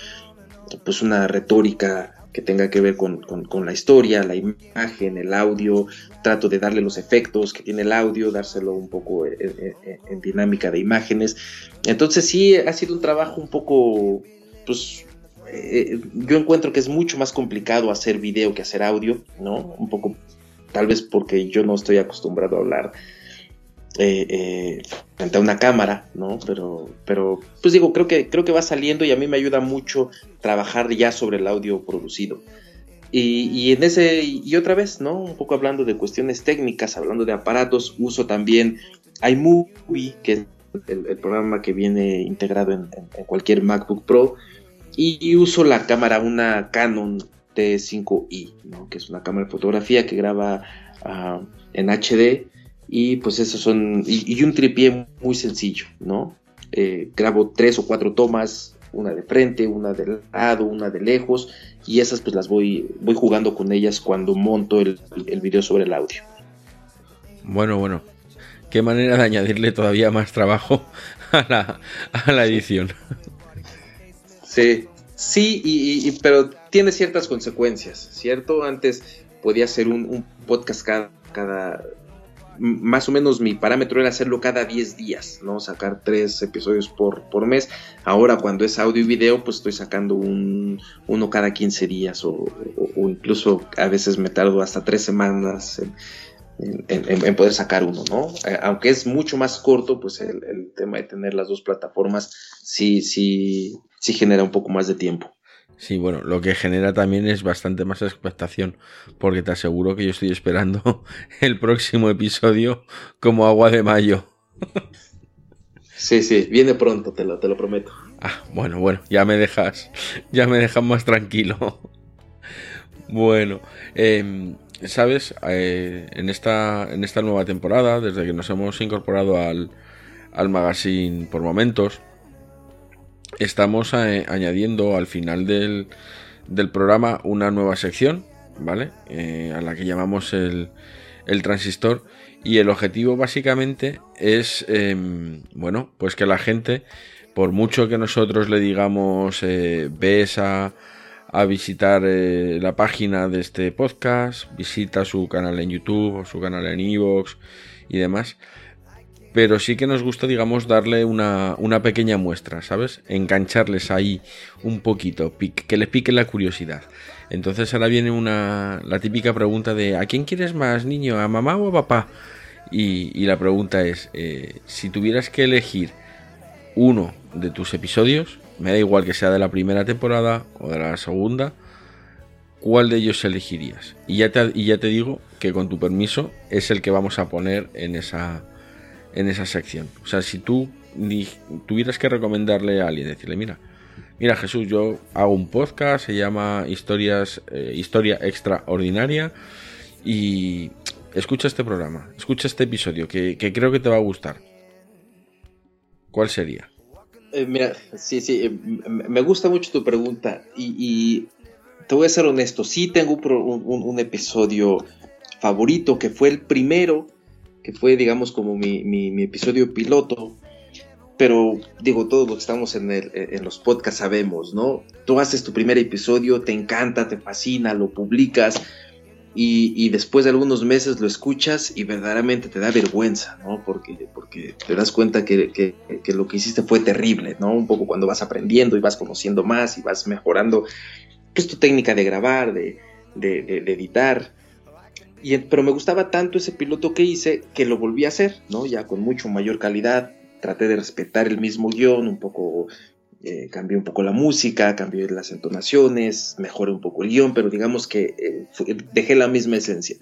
[0.85, 5.35] pues una retórica que tenga que ver con, con- con la historia, la imagen, el
[5.35, 5.87] audio,
[6.23, 10.79] trato de darle los efectos que tiene el audio, dárselo un poco en dinámica de
[10.79, 11.37] imágenes.
[11.87, 14.23] Entonces sí, ha sido un trabajo un poco,
[14.65, 15.05] pues
[15.53, 19.75] eh, yo encuentro que es mucho más complicado hacer video que hacer audio, ¿no?
[19.79, 20.17] Un poco,
[20.73, 22.93] tal vez porque yo no estoy acostumbrado a hablar
[23.99, 24.83] eh, eh,
[25.17, 26.39] frente a una cámara, ¿no?
[26.47, 29.61] Pero, pero, pues digo, creo que, creo que va saliendo y a mí me ayuda
[29.61, 30.11] mucho
[30.41, 32.41] trabajar ya sobre el audio producido.
[33.11, 35.21] Y, y en ese, y otra vez, ¿no?
[35.23, 38.79] Un poco hablando de cuestiones técnicas, hablando de aparatos, uso también
[39.23, 40.45] iMovie, que es
[40.89, 44.37] el, el programa que viene integrado en, en- cualquier MacBook Pro,
[44.97, 47.19] y uso la cámara, una Canon
[47.55, 48.89] T5i, ¿no?
[48.89, 50.63] que es una cámara de fotografía que graba
[51.05, 51.41] ah,
[51.73, 52.47] en HD
[52.89, 56.37] y pues esos son, y, un tripié muy sencillo, ¿no?
[56.73, 61.49] Eh, grabo tres o cuatro tomas, una de frente, una de lado, una de lejos
[61.87, 65.85] y esas pues las voy, voy jugando con ellas cuando monto el, el video sobre
[65.85, 66.23] el audio.
[67.45, 68.03] Bueno, bueno,
[68.71, 70.85] qué manera de añadirle todavía más trabajo
[71.33, 71.81] a la,
[72.13, 72.91] a la edición.
[74.45, 74.87] Sí,
[75.23, 78.65] sí, y, pero tiene ciertas consecuencias, ¿cierto?
[78.65, 79.03] Antes
[79.43, 80.87] podía hacer un, podcast
[81.33, 81.83] cada,
[82.59, 85.61] más o menos mi parámetro era hacerlo cada 10 días, ¿no?
[85.61, 87.69] Sacar tres episodios por, por mes.
[88.05, 92.45] Ahora cuando es audio y video, pues estoy sacando un, uno cada 15 días o,
[92.97, 95.95] incluso a veces me tardo hasta tres semanas en,
[97.37, 98.29] poder sacar uno, ¿no?
[98.47, 102.31] Eh, aunque es mucho más corto, pues el, el, tema de tener las dos plataformas
[102.63, 105.35] sí, sí, sí genera un poco más de tiempo.
[105.77, 108.77] Sí, bueno, lo que genera también es bastante más expectación,
[109.19, 111.03] porque te aseguro que yo estoy esperando
[111.41, 112.85] el próximo episodio
[113.19, 114.25] como agua de mayo.
[115.97, 117.93] Sí, sí, viene pronto, te lo, te lo prometo.
[118.21, 119.91] Ah, bueno, bueno, ya me dejas,
[120.31, 121.81] ya me dejas más tranquilo.
[123.09, 123.61] Bueno,
[123.95, 124.57] em,
[124.87, 129.71] sabes, eh, en, esta, en esta nueva temporada, desde que nos hemos incorporado al,
[130.33, 132.01] al magazine por momentos,
[133.39, 135.89] estamos eh, añadiendo al final del,
[136.73, 138.25] programa una nueva sección,
[138.59, 138.91] ¿vale?
[139.09, 140.71] Eh, a la que llamamos el,
[141.43, 142.05] transistor.
[142.45, 146.83] Y el objetivo básicamente es, em, bueno, pues que la gente,
[147.35, 150.75] por mucho que nosotros le digamos, ves a,
[151.33, 156.67] a visitar la página de este podcast, visita su canal en YouTube o su canal
[156.67, 157.39] en Evox
[157.89, 158.37] y demás,
[159.33, 163.01] pero sí que nos gusta, digamos, darle una, pequeña muestra, ¿sabes?
[163.09, 164.21] Engancharles ahí
[164.63, 166.83] un poquito, que les pique la curiosidad.
[167.31, 171.19] Entonces ahora viene una, la típica pregunta de ¿a quién quieres más, niño?
[171.19, 172.09] ¿A mamá o a papá?
[172.71, 175.91] Y, la pregunta es, eh, si tuvieras que elegir
[176.75, 180.79] uno de tus episodios, me da igual que sea de la primera temporada o de
[180.79, 181.53] la segunda,
[182.61, 183.97] ¿cuál de ellos elegirías?
[184.07, 187.97] Y ya te, digo que con tu permiso es el que vamos a poner en
[187.97, 188.45] esa,
[189.15, 189.89] en esa sección.
[190.05, 190.69] O sea, si tú
[191.67, 193.59] tuvieras que recomendarle a alguien, decirle, mira,
[194.21, 199.33] mira Jesús, yo hago un podcast, se llama Historias, eh, Historia Extraordinaria
[200.05, 200.71] y
[201.15, 204.37] escucha este programa, escucha este episodio que, creo que te va a gustar.
[206.13, 206.69] ¿Cuál sería?
[207.33, 211.29] Eh, mira, sí, sí, eh, me gusta mucho tu pregunta y,
[211.89, 214.79] te voy a ser honesto, sí tengo un episodio
[215.41, 217.09] favorito que fue el primero
[217.63, 220.33] que fue, digamos, como mi, episodio piloto.
[221.17, 224.83] Pero digo, todos los que estamos en, en los podcasts sabemos, ¿no?
[225.05, 228.61] Tú haces tu primer episodio, te encanta, te fascina, lo publicas
[229.35, 233.63] y, después de algunos meses lo escuchas y verdaderamente te da vergüenza, ¿no?
[233.65, 235.75] Porque, porque te das cuenta que,
[236.07, 237.53] lo que hiciste fue terrible, ¿no?
[237.53, 240.65] Un poco cuando vas aprendiendo y vas conociendo más y vas mejorando
[241.35, 242.79] pues, tu técnica de grabar, de,
[243.15, 244.33] de editar
[245.49, 248.67] pero me gustaba tanto ese piloto que hice que lo volví a hacer, ¿no?
[248.67, 250.13] Ya con mucho mayor calidad.
[250.41, 252.67] Traté de respetar el mismo guion, un poco
[253.25, 257.51] eh, cambié un poco la música, cambié las entonaciones, mejoré un poco el guion, pero
[257.51, 259.97] digamos que eh, dejé la misma esencia.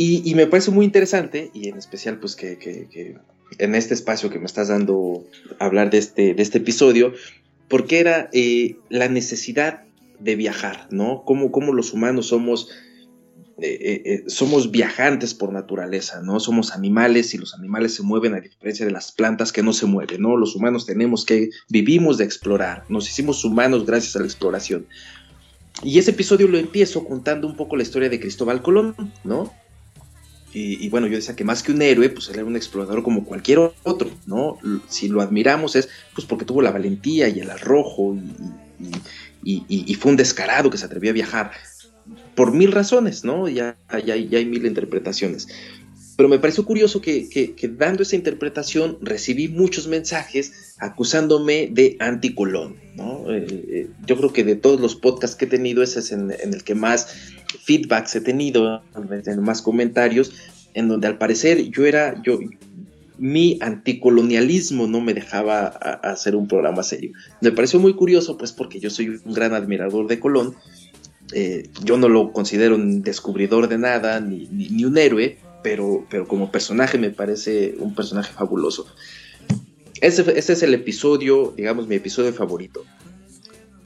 [0.00, 3.18] Y, me parece muy interesante, y en especial pues que,
[3.58, 5.26] en este espacio que me estás dando
[5.58, 7.14] hablar de este, de este episodio,
[7.66, 9.82] porque era eh, la necesidad
[10.20, 11.24] de viajar, ¿no?
[11.24, 12.70] Cómo, cómo los humanos somos
[13.60, 16.38] eh, eh, eh, somos viajantes por naturaleza, ¿no?
[16.38, 19.86] Somos animales y los animales se mueven a diferencia de las plantas que no se
[19.86, 20.36] mueven, ¿no?
[20.36, 24.86] Los humanos tenemos que, vivimos de explorar, nos hicimos humanos gracias a la exploración.
[25.82, 28.94] Y ese episodio lo empiezo contando un poco la historia de Cristóbal Colón,
[29.24, 29.52] ¿no?
[30.54, 33.24] Y, bueno, yo decía que más que un héroe, pues él era un explorador como
[33.24, 34.58] cualquier otro, ¿no?
[34.88, 38.16] Si lo admiramos es pues porque tuvo la valentía y el arrojo
[39.44, 41.52] y, y, fue un descarado que se atrevió a viajar
[42.38, 43.48] por mil razones, ¿no?
[43.48, 45.48] Ya, ya, ya hay mil interpretaciones.
[46.16, 47.28] Pero me pareció curioso que,
[47.76, 53.28] dando esa interpretación recibí muchos mensajes acusándome de anticolón, ¿no?
[53.34, 56.30] Eh, eh, yo creo que de todos los podcasts que he tenido, ese es en,
[56.30, 57.08] el que más
[57.64, 60.32] feedbacks he tenido, en más comentarios,
[60.74, 62.38] en donde al parecer yo era, yo,
[63.18, 67.10] mi anticolonialismo no me dejaba hacer un programa serio.
[67.40, 70.54] Me pareció muy curioso, pues porque yo soy un gran admirador de Colón,
[71.32, 76.50] eh, yo no lo considero un descubridor de nada, ni, un héroe, pero, pero como
[76.50, 78.86] personaje me parece un personaje fabuloso.
[80.00, 82.84] Ese, es el episodio, digamos, mi episodio favorito.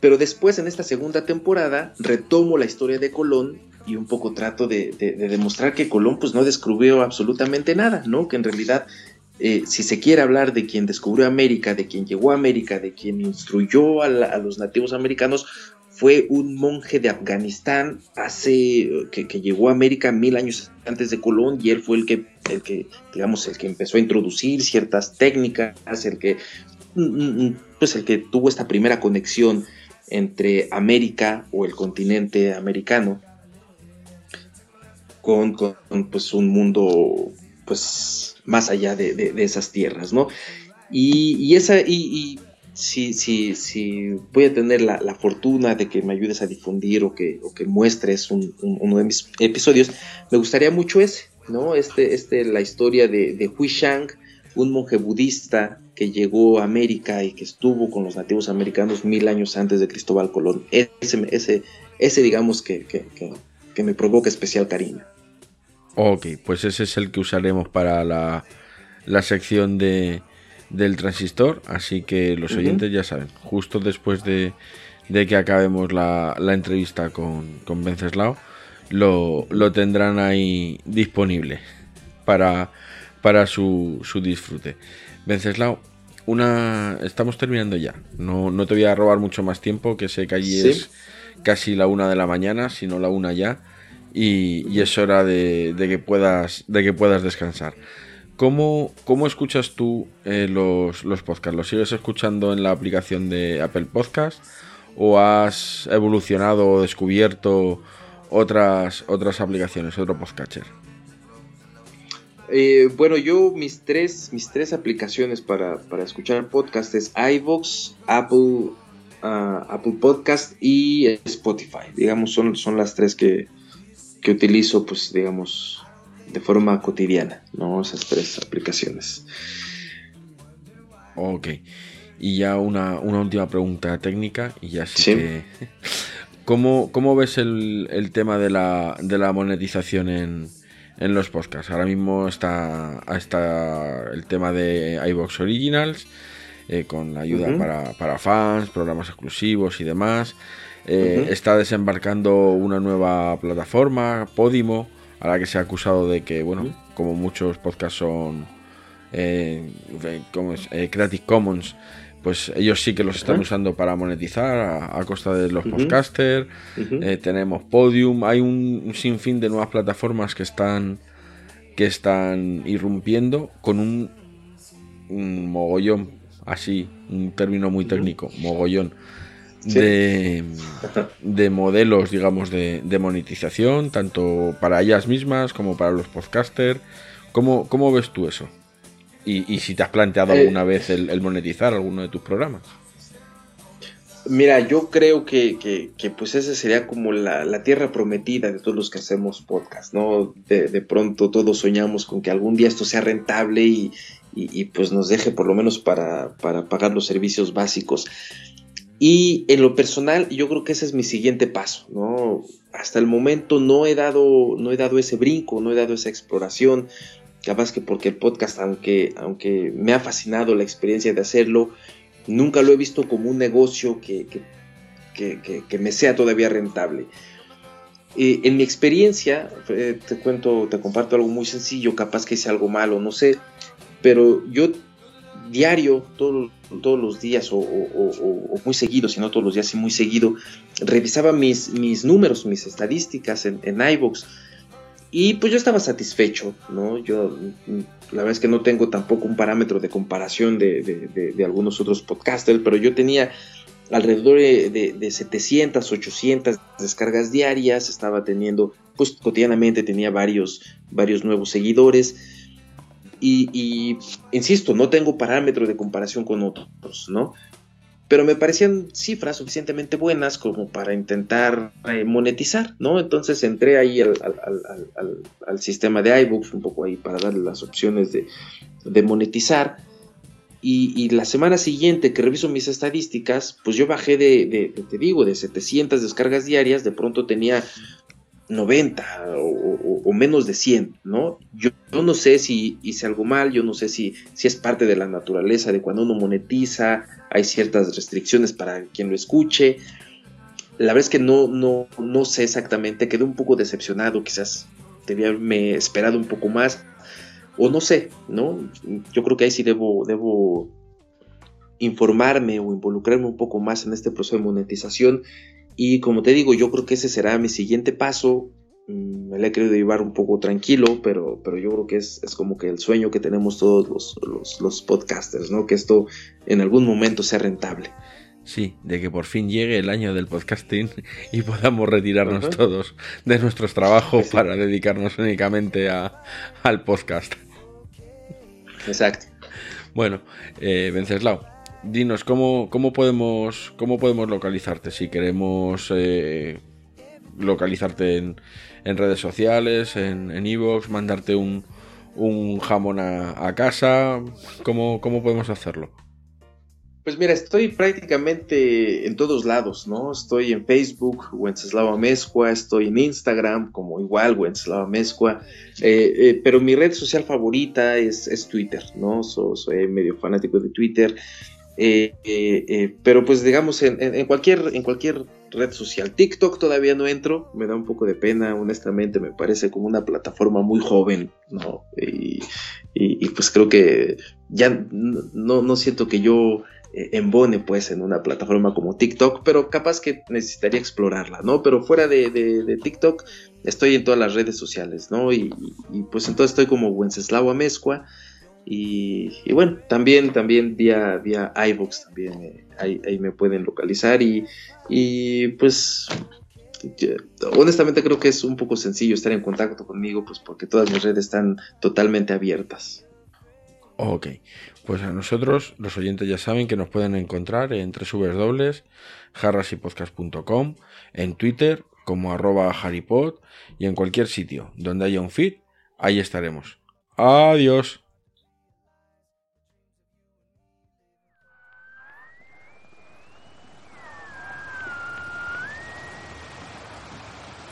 [0.00, 4.68] Pero después, en esta segunda temporada, retomo la historia de Colón y un poco trato
[4.68, 8.28] de, demostrar que Colón pues no descubrió absolutamente nada, ¿no?
[8.28, 8.86] Que en realidad,
[9.38, 12.94] eh, si se quiere hablar de quien descubrió América, de quien llegó a América, de
[12.94, 15.46] quien instruyó a, los nativos americanos,
[16.02, 21.60] fue un monje de Afganistán hace que, llegó a América mil años antes de Colón
[21.62, 25.76] y él fue el que, el que, digamos, el que empezó a introducir ciertas técnicas,
[26.04, 26.38] el que,
[26.96, 29.64] mm, mm, mm, pues el que tuvo esta primera conexión
[30.08, 33.20] entre América o el continente americano
[35.20, 35.54] con,
[36.10, 37.30] pues un mundo
[37.64, 40.26] pues más allá de, esas tierras, ¿no?
[40.90, 41.76] Y, esa,
[42.74, 47.14] si, si, si, voy a tener la, fortuna de que me ayudes a difundir o
[47.14, 49.90] que, o que muestres uno de mis episodios,
[50.30, 51.74] me gustaría mucho ese, ¿no?
[51.74, 54.08] Este, este, la historia de, de Hui Shang,
[54.54, 59.28] un monje budista que llegó a América y que estuvo con los nativos americanos mil
[59.28, 60.64] años antes de Cristóbal Colón.
[60.70, 61.62] Ese, ese,
[61.98, 65.04] ese digamos, que, que, me provoca especial cariño.
[65.94, 68.44] Ok, pues ese es el que usaremos para la,
[69.04, 70.22] la sección de,
[70.72, 74.52] del transistor, así que los oyentes ya saben, justo después de,
[75.08, 78.36] de que acabemos la, la entrevista con, con Venceslao,
[78.90, 81.60] lo, lo tendrán ahí disponible
[82.24, 82.70] para
[83.22, 84.76] para su, su disfrute.
[85.24, 85.80] Venceslao,
[86.26, 87.94] una, estamos terminando ya.
[88.18, 90.90] No, no, te voy a robar mucho más tiempo, que sé que allí es
[91.42, 93.60] casi la una de la mañana, si no la una ya,
[94.12, 97.74] y, es hora de, que puedas, de que puedas descansar.
[98.42, 101.56] ¿Cómo, cómo escuchas tú eh, los, los podcasts?
[101.56, 104.42] ¿Los sigues escuchando en la aplicación de Apple Podcast?
[104.96, 107.80] ¿O has evolucionado o descubierto
[108.30, 110.64] otras, otras aplicaciones, otro podcatcher?
[112.48, 118.70] Eh, bueno, yo mis tres, mis tres aplicaciones para, escuchar podcast es iVoox, Apple,
[119.22, 121.92] ah, Apple Podcast y Spotify.
[121.94, 123.46] Digamos, son, son las tres que,
[124.28, 125.81] utilizo, pues, digamos,
[126.32, 127.80] de forma cotidiana, ¿no?
[127.80, 129.26] Esas tres aplicaciones.
[131.14, 131.48] Ok.
[132.18, 135.42] Y ya una, última pregunta técnica y ya sí, que...
[136.44, 140.48] ¿Cómo, ¿Cómo, ves el, el tema de la, de la monetización en,
[140.98, 141.70] en los podcasts.
[141.70, 146.06] Ahora mismo está, está el tema de iBox Originals,
[146.68, 150.36] eh, con la ayuda para, fans, programas exclusivos y demás.
[150.86, 154.88] Eh, está desembarcando una nueva plataforma, Podimo,
[155.22, 158.44] a la que se ha acusado de que, bueno, como muchos podcasts son
[159.12, 159.70] eh,
[160.90, 161.76] Creative Commons,
[162.24, 166.48] pues ellos sí que los están usando para monetizar a, costa de los podcasters.
[166.76, 170.98] Eh, tenemos Podium, hay un, sinfín de nuevas plataformas que están
[171.76, 174.10] que están irrumpiendo con un,
[175.08, 176.10] mogollón,
[176.44, 178.92] así, un término muy técnico, mogollón.
[179.64, 180.44] De,
[181.20, 186.80] de, modelos, digamos, de, monetización, tanto para ellas mismas como para los podcasters.
[187.32, 188.48] ¿Cómo, cómo ves tú eso?
[189.24, 192.62] Y, si te has planteado eh, alguna vez el, monetizar alguno de tus programas.
[194.24, 198.98] Mira, yo creo que, pues esa sería como la, tierra prometida de todos los que
[198.98, 200.34] hacemos podcast, ¿no?
[200.46, 203.62] De, pronto todos soñamos con que algún día esto sea rentable
[204.34, 208.06] y, pues nos deje por lo menos para, para, pagar los servicios básicos.
[209.04, 212.44] Y en lo personal, yo creo que ese es mi siguiente paso, ¿no?
[212.72, 216.08] Hasta el momento no he dado, no he dado ese brinco, no he dado esa
[216.08, 216.86] exploración,
[217.44, 221.70] Capaz que porque el podcast, aunque, aunque me ha fascinado la experiencia de hacerlo,
[222.28, 224.26] nunca lo he visto como un negocio que,
[225.14, 227.06] que, me sea todavía rentable.
[228.16, 232.68] en mi experiencia, eh, te cuento, te comparto algo muy sencillo, capaz que hice algo
[232.68, 233.38] malo, no sé,
[234.02, 234.70] pero yo
[235.50, 237.64] diario, todos los días o,
[238.64, 240.34] muy seguido, si no todos los días y muy seguido,
[240.80, 243.80] revisaba mis, mis números, mis estadísticas en, en
[245.14, 246.96] y pues yo estaba satisfecho, ¿no?
[246.96, 247.36] Yo
[248.12, 252.60] la verdad es que no tengo tampoco un parámetro de comparación de, algunos otros podcasters,
[252.64, 253.30] pero yo tenía
[253.90, 262.41] alrededor de, 700, 800 descargas diarias, estaba teniendo, pues cotidianamente tenía varios, varios nuevos seguidores.
[263.24, 263.98] Y,
[264.32, 267.34] insisto, no tengo parámetro de comparación con otros, ¿no?
[268.08, 273.00] pero me parecían cifras suficientemente buenas como para intentar eh, monetizar, ¿no?
[273.00, 274.12] Entonces entré ahí al,
[275.58, 279.78] sistema de iBooks, un poco ahí para darle las opciones de, monetizar.
[280.60, 285.34] Y, la semana siguiente que reviso mis estadísticas, pues yo bajé de, te digo, de
[285.34, 287.64] 700 descargas diarias, de pronto tenía
[288.48, 291.38] 90 o, menos de 100, ¿no?
[291.54, 294.96] Yo, no sé si hice algo mal, yo no sé si, si es parte de
[294.96, 299.78] la naturaleza de cuando uno monetiza, hay ciertas restricciones para quien lo escuche.
[300.78, 304.66] La verdad es que no, no, no sé exactamente, quedé un poco decepcionado, quizás
[305.06, 306.84] debía haberme esperado un poco más,
[307.56, 308.58] o no sé, ¿no?
[309.12, 310.68] Yo creo que ahí sí debo, debo
[311.78, 315.22] informarme o involucrarme un poco más en este proceso de monetización.
[315.76, 318.50] Y como te digo, yo creo que ese será mi siguiente paso.
[318.88, 322.20] Mm, me la he querido llevar un poco tranquilo, pero, pero yo creo que es,
[322.36, 325.66] como que el sueño que tenemos todos los, los, podcasters, ¿no?
[325.66, 326.06] Que esto
[326.46, 327.90] en algún momento sea rentable.
[328.44, 330.90] Sí, de que por fin llegue el año del podcasting
[331.32, 336.22] y podamos retirarnos todos de nuestros trabajos para dedicarnos únicamente a,
[336.64, 337.34] al podcast.
[338.88, 339.26] Exacto.
[339.94, 340.22] Bueno,
[340.60, 341.44] eh, Venceslao,
[341.82, 344.90] dinos, ¿cómo, cómo, podemos, ¿cómo podemos localizarte?
[344.90, 346.60] Si queremos eh,
[347.38, 348.40] localizarte en,
[348.84, 351.64] en, redes sociales, en Evox, mandarte un,
[352.14, 354.20] un jamón a, casa,
[354.62, 355.90] ¿cómo, ¿cómo podemos hacerlo?
[357.04, 360.12] Pues mira, estoy prácticamente en todos lados, ¿no?
[360.12, 365.42] Estoy en Facebook, Wenceslao Amezcua, estoy en Instagram, como igual, Wenceslao Amezcua,
[365.80, 369.24] eh, eh, pero mi red social favorita es, es Twitter, ¿no?
[369.24, 371.16] soy medio fanático de Twitter.
[371.76, 376.12] Eh, eh, eh, pero pues digamos en, cualquier, en cualquier red social.
[376.12, 380.04] TikTok todavía no entro, me da un poco de pena, honestamente, me parece como una
[380.04, 381.84] plataforma muy joven, ¿no?
[381.96, 382.40] Y,
[383.34, 384.18] pues creo que
[384.50, 390.00] ya no, no siento que yo embone pues en una plataforma como TikTok, pero capaz
[390.00, 391.62] que necesitaría explorarla, ¿no?
[391.62, 393.24] Pero fuera de, TikTok
[393.64, 395.32] estoy en todas las redes sociales, ¿no?
[395.32, 395.50] Y,
[396.10, 398.04] pues entonces estoy como Wenceslao Amezcua.
[398.64, 404.46] Y, bueno, también, también vía, vía iVoox también eh, ahí, me pueden localizar y,
[405.58, 406.06] pues
[407.56, 411.00] honestamente creo que es un poco sencillo estar en contacto conmigo pues porque todas mis
[411.00, 413.06] redes están totalmente abiertas.
[413.96, 414.26] Ok,
[414.84, 420.74] pues a nosotros los oyentes ya saben que nos pueden encontrar en www.jarrasypodcast.com,
[421.12, 423.34] en Twitter como arroba haripod
[423.78, 425.58] y en cualquier sitio donde haya un feed,
[425.98, 426.80] ahí estaremos.
[427.16, 428.02] Adiós.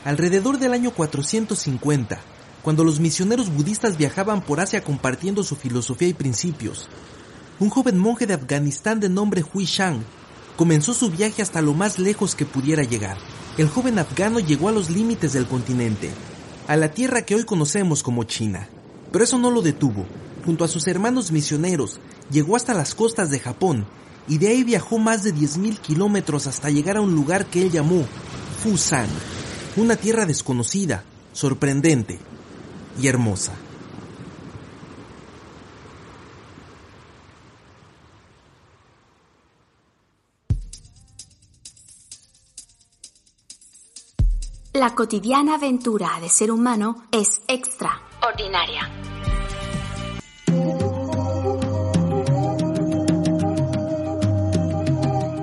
[0.03, 2.19] Alrededor del año 450,
[2.63, 6.89] cuando los misioneros budistas viajaban por Asia compartiendo su filosofía y principios,
[7.59, 10.03] un joven monje de Afganistán de nombre Hui Shang
[10.57, 13.15] comenzó su viaje hasta lo más lejos que pudiera llegar.
[13.59, 16.09] El joven afgano llegó a los límites del continente,
[16.67, 18.67] a la tierra que hoy conocemos como China.
[19.11, 20.07] Pero eso no lo detuvo.
[20.43, 21.99] Junto a sus hermanos misioneros,
[22.31, 23.85] llegó hasta las costas de Japón
[24.27, 27.69] y de ahí viajó más de 10.000 kilómetros hasta llegar a un lugar que él
[27.69, 28.03] llamó
[28.63, 29.07] Fusan
[29.77, 31.03] una tierra desconocida,
[31.33, 32.19] sorprendente
[32.99, 33.53] y hermosa.
[44.73, 48.89] La cotidiana aventura de ser humano es extraordinaria.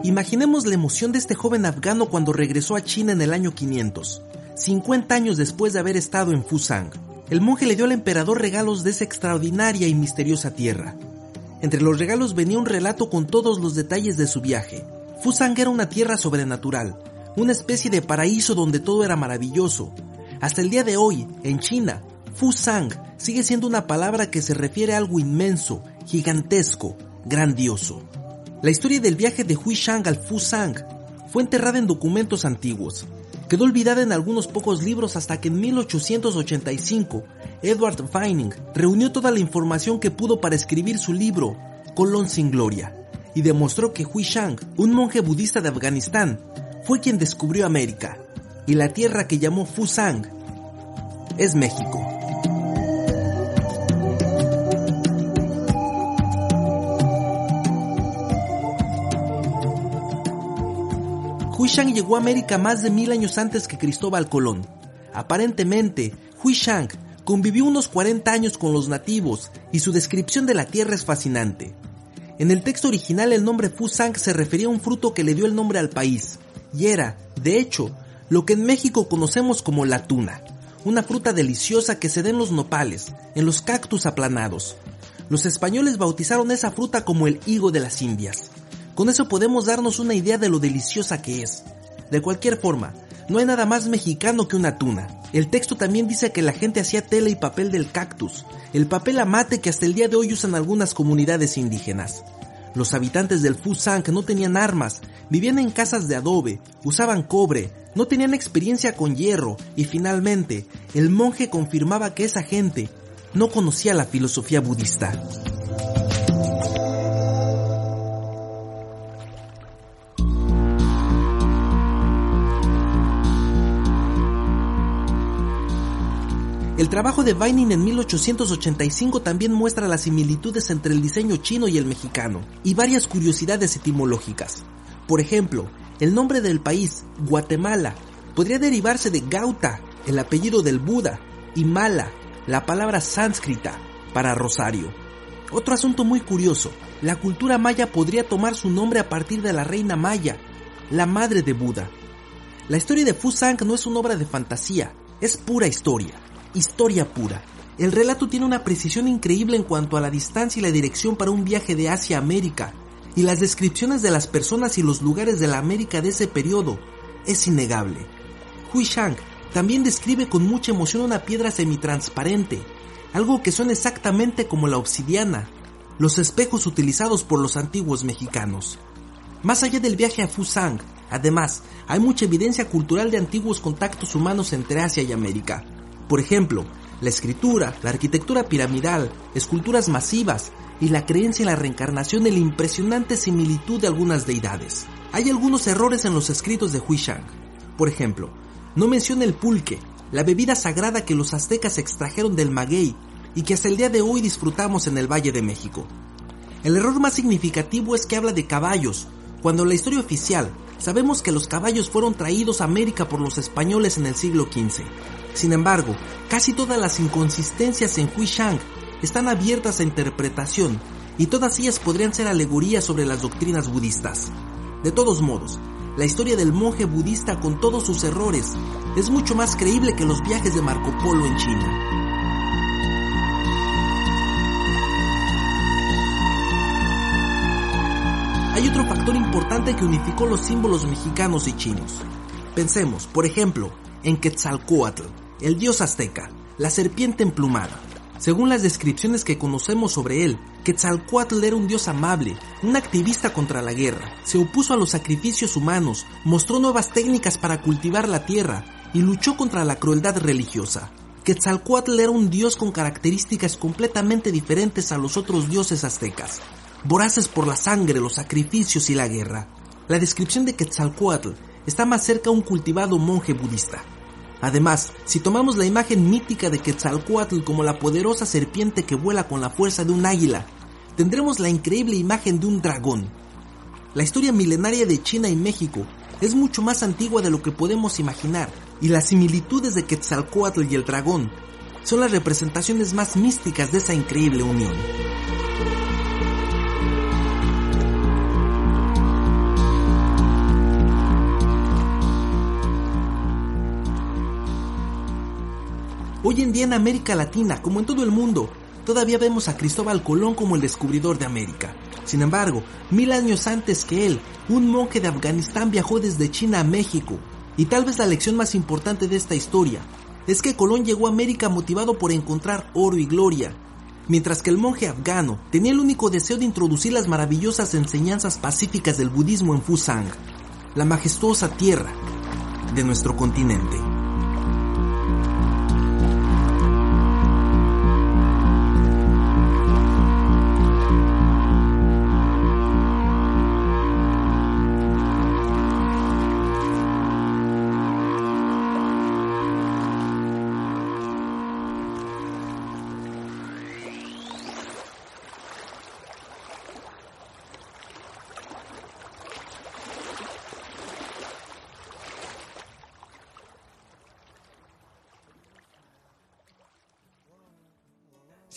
[0.08, 4.22] Imaginemos la emoción de este joven afgano cuando regresó a China en el año 500,
[4.56, 6.88] 50 años después de haber estado en Fusang.
[7.28, 10.96] El monje le dio al emperador regalos de esa extraordinaria y misteriosa tierra.
[11.60, 14.82] Entre los regalos venía un relato con todos los detalles de su viaje.
[15.22, 16.98] Fusang era una tierra sobrenatural,
[17.36, 19.92] una especie de paraíso donde todo era maravilloso.
[20.40, 22.02] Hasta el día de hoy, en China,
[22.34, 22.88] Fusang
[23.18, 26.96] sigue siendo una palabra que se refiere a algo inmenso, gigantesco,
[27.26, 28.07] grandioso.
[28.60, 30.74] La historia del viaje de Hui Shang al Fusang
[31.30, 33.06] fue enterrada en documentos antiguos.
[33.48, 37.22] Quedó olvidada en algunos pocos libros hasta que en 1885
[37.62, 41.56] Edward Vining reunió toda la información que pudo para escribir su libro
[41.94, 42.96] Colón sin Gloria
[43.32, 46.40] y demostró que Hui Shang, un monje budista de Afganistán,
[46.82, 48.18] fue quien descubrió América
[48.66, 50.26] y la tierra que llamó Fusang
[51.36, 52.17] es México.
[61.68, 64.66] Shang llegó a América más de mil años antes que Cristóbal Colón.
[65.12, 66.88] Aparentemente, Hui Shang
[67.24, 71.74] convivió unos 40 años con los nativos y su descripción de la tierra es fascinante.
[72.38, 75.44] En el texto original el nombre Fusang se refería a un fruto que le dio
[75.44, 76.38] el nombre al país,
[76.72, 77.90] y era, de hecho,
[78.30, 80.42] lo que en México conocemos como la tuna,
[80.84, 84.76] una fruta deliciosa que se da en los nopales, en los cactus aplanados.
[85.28, 88.50] Los españoles bautizaron esa fruta como el higo de las Indias.
[88.98, 91.62] Con eso podemos darnos una idea de lo deliciosa que es.
[92.10, 92.94] De cualquier forma,
[93.28, 95.06] no hay nada más mexicano que una tuna.
[95.32, 99.20] El texto también dice que la gente hacía tela y papel del cactus, el papel
[99.20, 102.24] amate que hasta el día de hoy usan algunas comunidades indígenas.
[102.74, 108.08] Los habitantes del Fusang no tenían armas, vivían en casas de adobe, usaban cobre, no
[108.08, 112.88] tenían experiencia con hierro y finalmente el monje confirmaba que esa gente
[113.32, 115.12] no conocía la filosofía budista.
[126.78, 131.76] El trabajo de Vining en 1885 también muestra las similitudes entre el diseño chino y
[131.76, 134.62] el mexicano, y varias curiosidades etimológicas.
[135.08, 135.68] Por ejemplo,
[135.98, 137.96] el nombre del país, Guatemala,
[138.36, 141.18] podría derivarse de Gauta, el apellido del Buda,
[141.56, 142.12] y Mala,
[142.46, 143.76] la palabra sánscrita
[144.14, 144.92] para rosario.
[145.50, 146.70] Otro asunto muy curioso,
[147.02, 150.36] la cultura maya podría tomar su nombre a partir de la reina maya,
[150.92, 151.90] la madre de Buda.
[152.68, 156.14] La historia de Fusang no es una obra de fantasía, es pura historia
[156.54, 157.42] historia pura.
[157.78, 161.30] El relato tiene una precisión increíble en cuanto a la distancia y la dirección para
[161.30, 162.74] un viaje de Asia a América,
[163.14, 166.78] y las descripciones de las personas y los lugares de la América de ese periodo
[167.26, 168.06] es innegable.
[168.72, 169.16] Hui Shang
[169.52, 172.60] también describe con mucha emoción una piedra semitransparente,
[173.12, 175.48] algo que suena exactamente como la obsidiana,
[175.98, 178.78] los espejos utilizados por los antiguos mexicanos.
[179.42, 180.80] Más allá del viaje a Fusang,
[181.10, 185.64] además, hay mucha evidencia cultural de antiguos contactos humanos entre Asia y América.
[186.08, 186.64] Por ejemplo,
[187.00, 192.38] la escritura, la arquitectura piramidal, esculturas masivas y la creencia en la reencarnación y la
[192.38, 194.86] impresionante similitud de algunas deidades.
[195.12, 197.24] Hay algunos errores en los escritos de Huishang.
[197.76, 198.30] Por ejemplo,
[198.74, 199.78] no menciona el pulque,
[200.10, 202.96] la bebida sagrada que los aztecas extrajeron del maguey
[203.34, 205.86] y que hasta el día de hoy disfrutamos en el Valle de México.
[206.64, 209.06] El error más significativo es que habla de caballos,
[209.42, 213.38] cuando en la historia oficial sabemos que los caballos fueron traídos a América por los
[213.38, 214.84] españoles en el siglo XV.
[215.34, 215.94] Sin embargo,
[216.28, 218.58] casi todas las inconsistencias en Hui Shang
[219.02, 220.80] están abiertas a interpretación
[221.18, 224.30] y todas ellas podrían ser alegorías sobre las doctrinas budistas.
[224.82, 225.58] De todos modos,
[225.96, 228.54] la historia del monje budista con todos sus errores
[228.96, 231.98] es mucho más creíble que los viajes de Marco Polo en China.
[238.54, 242.00] Hay otro factor importante que unificó los símbolos mexicanos y chinos.
[242.56, 243.70] Pensemos, por ejemplo,
[244.02, 245.02] en Quetzalcoatl,
[245.40, 247.80] el dios azteca, la serpiente emplumada.
[248.18, 253.62] Según las descripciones que conocemos sobre él, Quetzalcoatl era un dios amable, un activista contra
[253.62, 258.64] la guerra, se opuso a los sacrificios humanos, mostró nuevas técnicas para cultivar la tierra
[258.92, 260.90] y luchó contra la crueldad religiosa.
[261.24, 266.40] Quetzalcoatl era un dios con características completamente diferentes a los otros dioses aztecas,
[266.84, 269.48] voraces por la sangre, los sacrificios y la guerra.
[269.88, 271.30] La descripción de Quetzalcoatl
[271.68, 273.82] está más cerca un cultivado monje budista.
[274.40, 279.42] Además, si tomamos la imagen mítica de Quetzalcoatl como la poderosa serpiente que vuela con
[279.42, 280.46] la fuerza de un águila,
[280.96, 283.10] tendremos la increíble imagen de un dragón.
[283.94, 285.84] La historia milenaria de China y México
[286.22, 288.48] es mucho más antigua de lo que podemos imaginar,
[288.80, 291.30] y las similitudes de Quetzalcoatl y el dragón
[291.82, 294.72] son las representaciones más místicas de esa increíble unión.
[306.30, 308.50] Hoy en día en América Latina, como en todo el mundo,
[308.84, 311.74] todavía vemos a Cristóbal Colón como el descubridor de América.
[312.04, 314.20] Sin embargo, mil años antes que él,
[314.50, 317.18] un monje de Afganistán viajó desde China a México.
[317.56, 319.80] Y tal vez la lección más importante de esta historia
[320.26, 323.54] es que Colón llegó a América motivado por encontrar oro y gloria,
[324.06, 328.98] mientras que el monje afgano tenía el único deseo de introducir las maravillosas enseñanzas pacíficas
[328.98, 330.10] del budismo en Fusang,
[330.74, 331.90] la majestuosa tierra
[332.74, 333.78] de nuestro continente.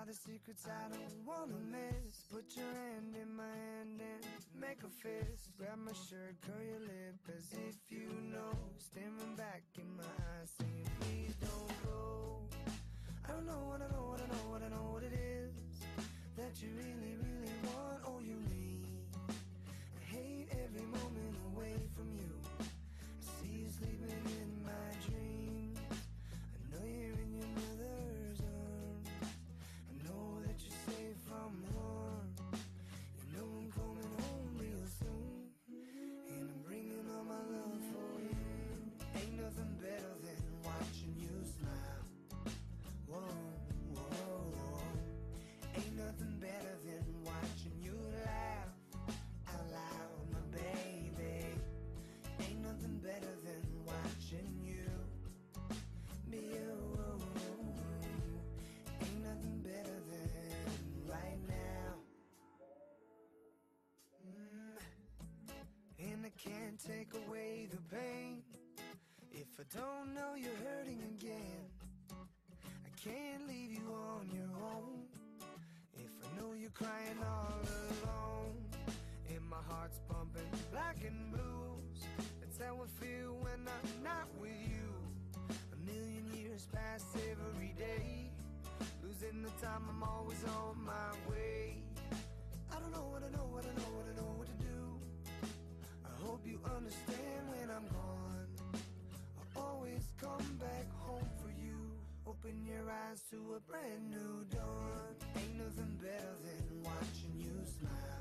[0.00, 2.24] Lie the secrets I don't wanna miss.
[2.32, 4.24] Put your hand in my hand and
[4.58, 5.50] make a fist.
[5.58, 8.56] Grab my shirt, curl your lip as if you know.
[8.78, 12.40] Staring back in my eyes, saying, please don't go.
[13.28, 15.52] I don't know what I know, what I know, what I know what it is
[16.36, 17.49] that you really, really
[67.90, 68.42] pain
[69.32, 71.64] if I don't know you're hurting again.
[72.10, 75.02] I can't leave you on your own
[75.96, 77.58] if I know you're crying all
[78.04, 78.54] alone.
[79.28, 82.06] And my heart's pumping black and blues.
[82.40, 84.86] That's how I feel when I'm not with you.
[85.72, 88.30] A million years pass every day.
[89.02, 91.82] Losing the time, I'm always on my way.
[92.70, 94.78] I don't know what I know, what I know, what I know what to do.
[96.04, 97.29] I hope you understand
[102.42, 105.14] Open your eyes to a brand new dawn.
[105.36, 108.19] Ain't nothing better than watching you smile.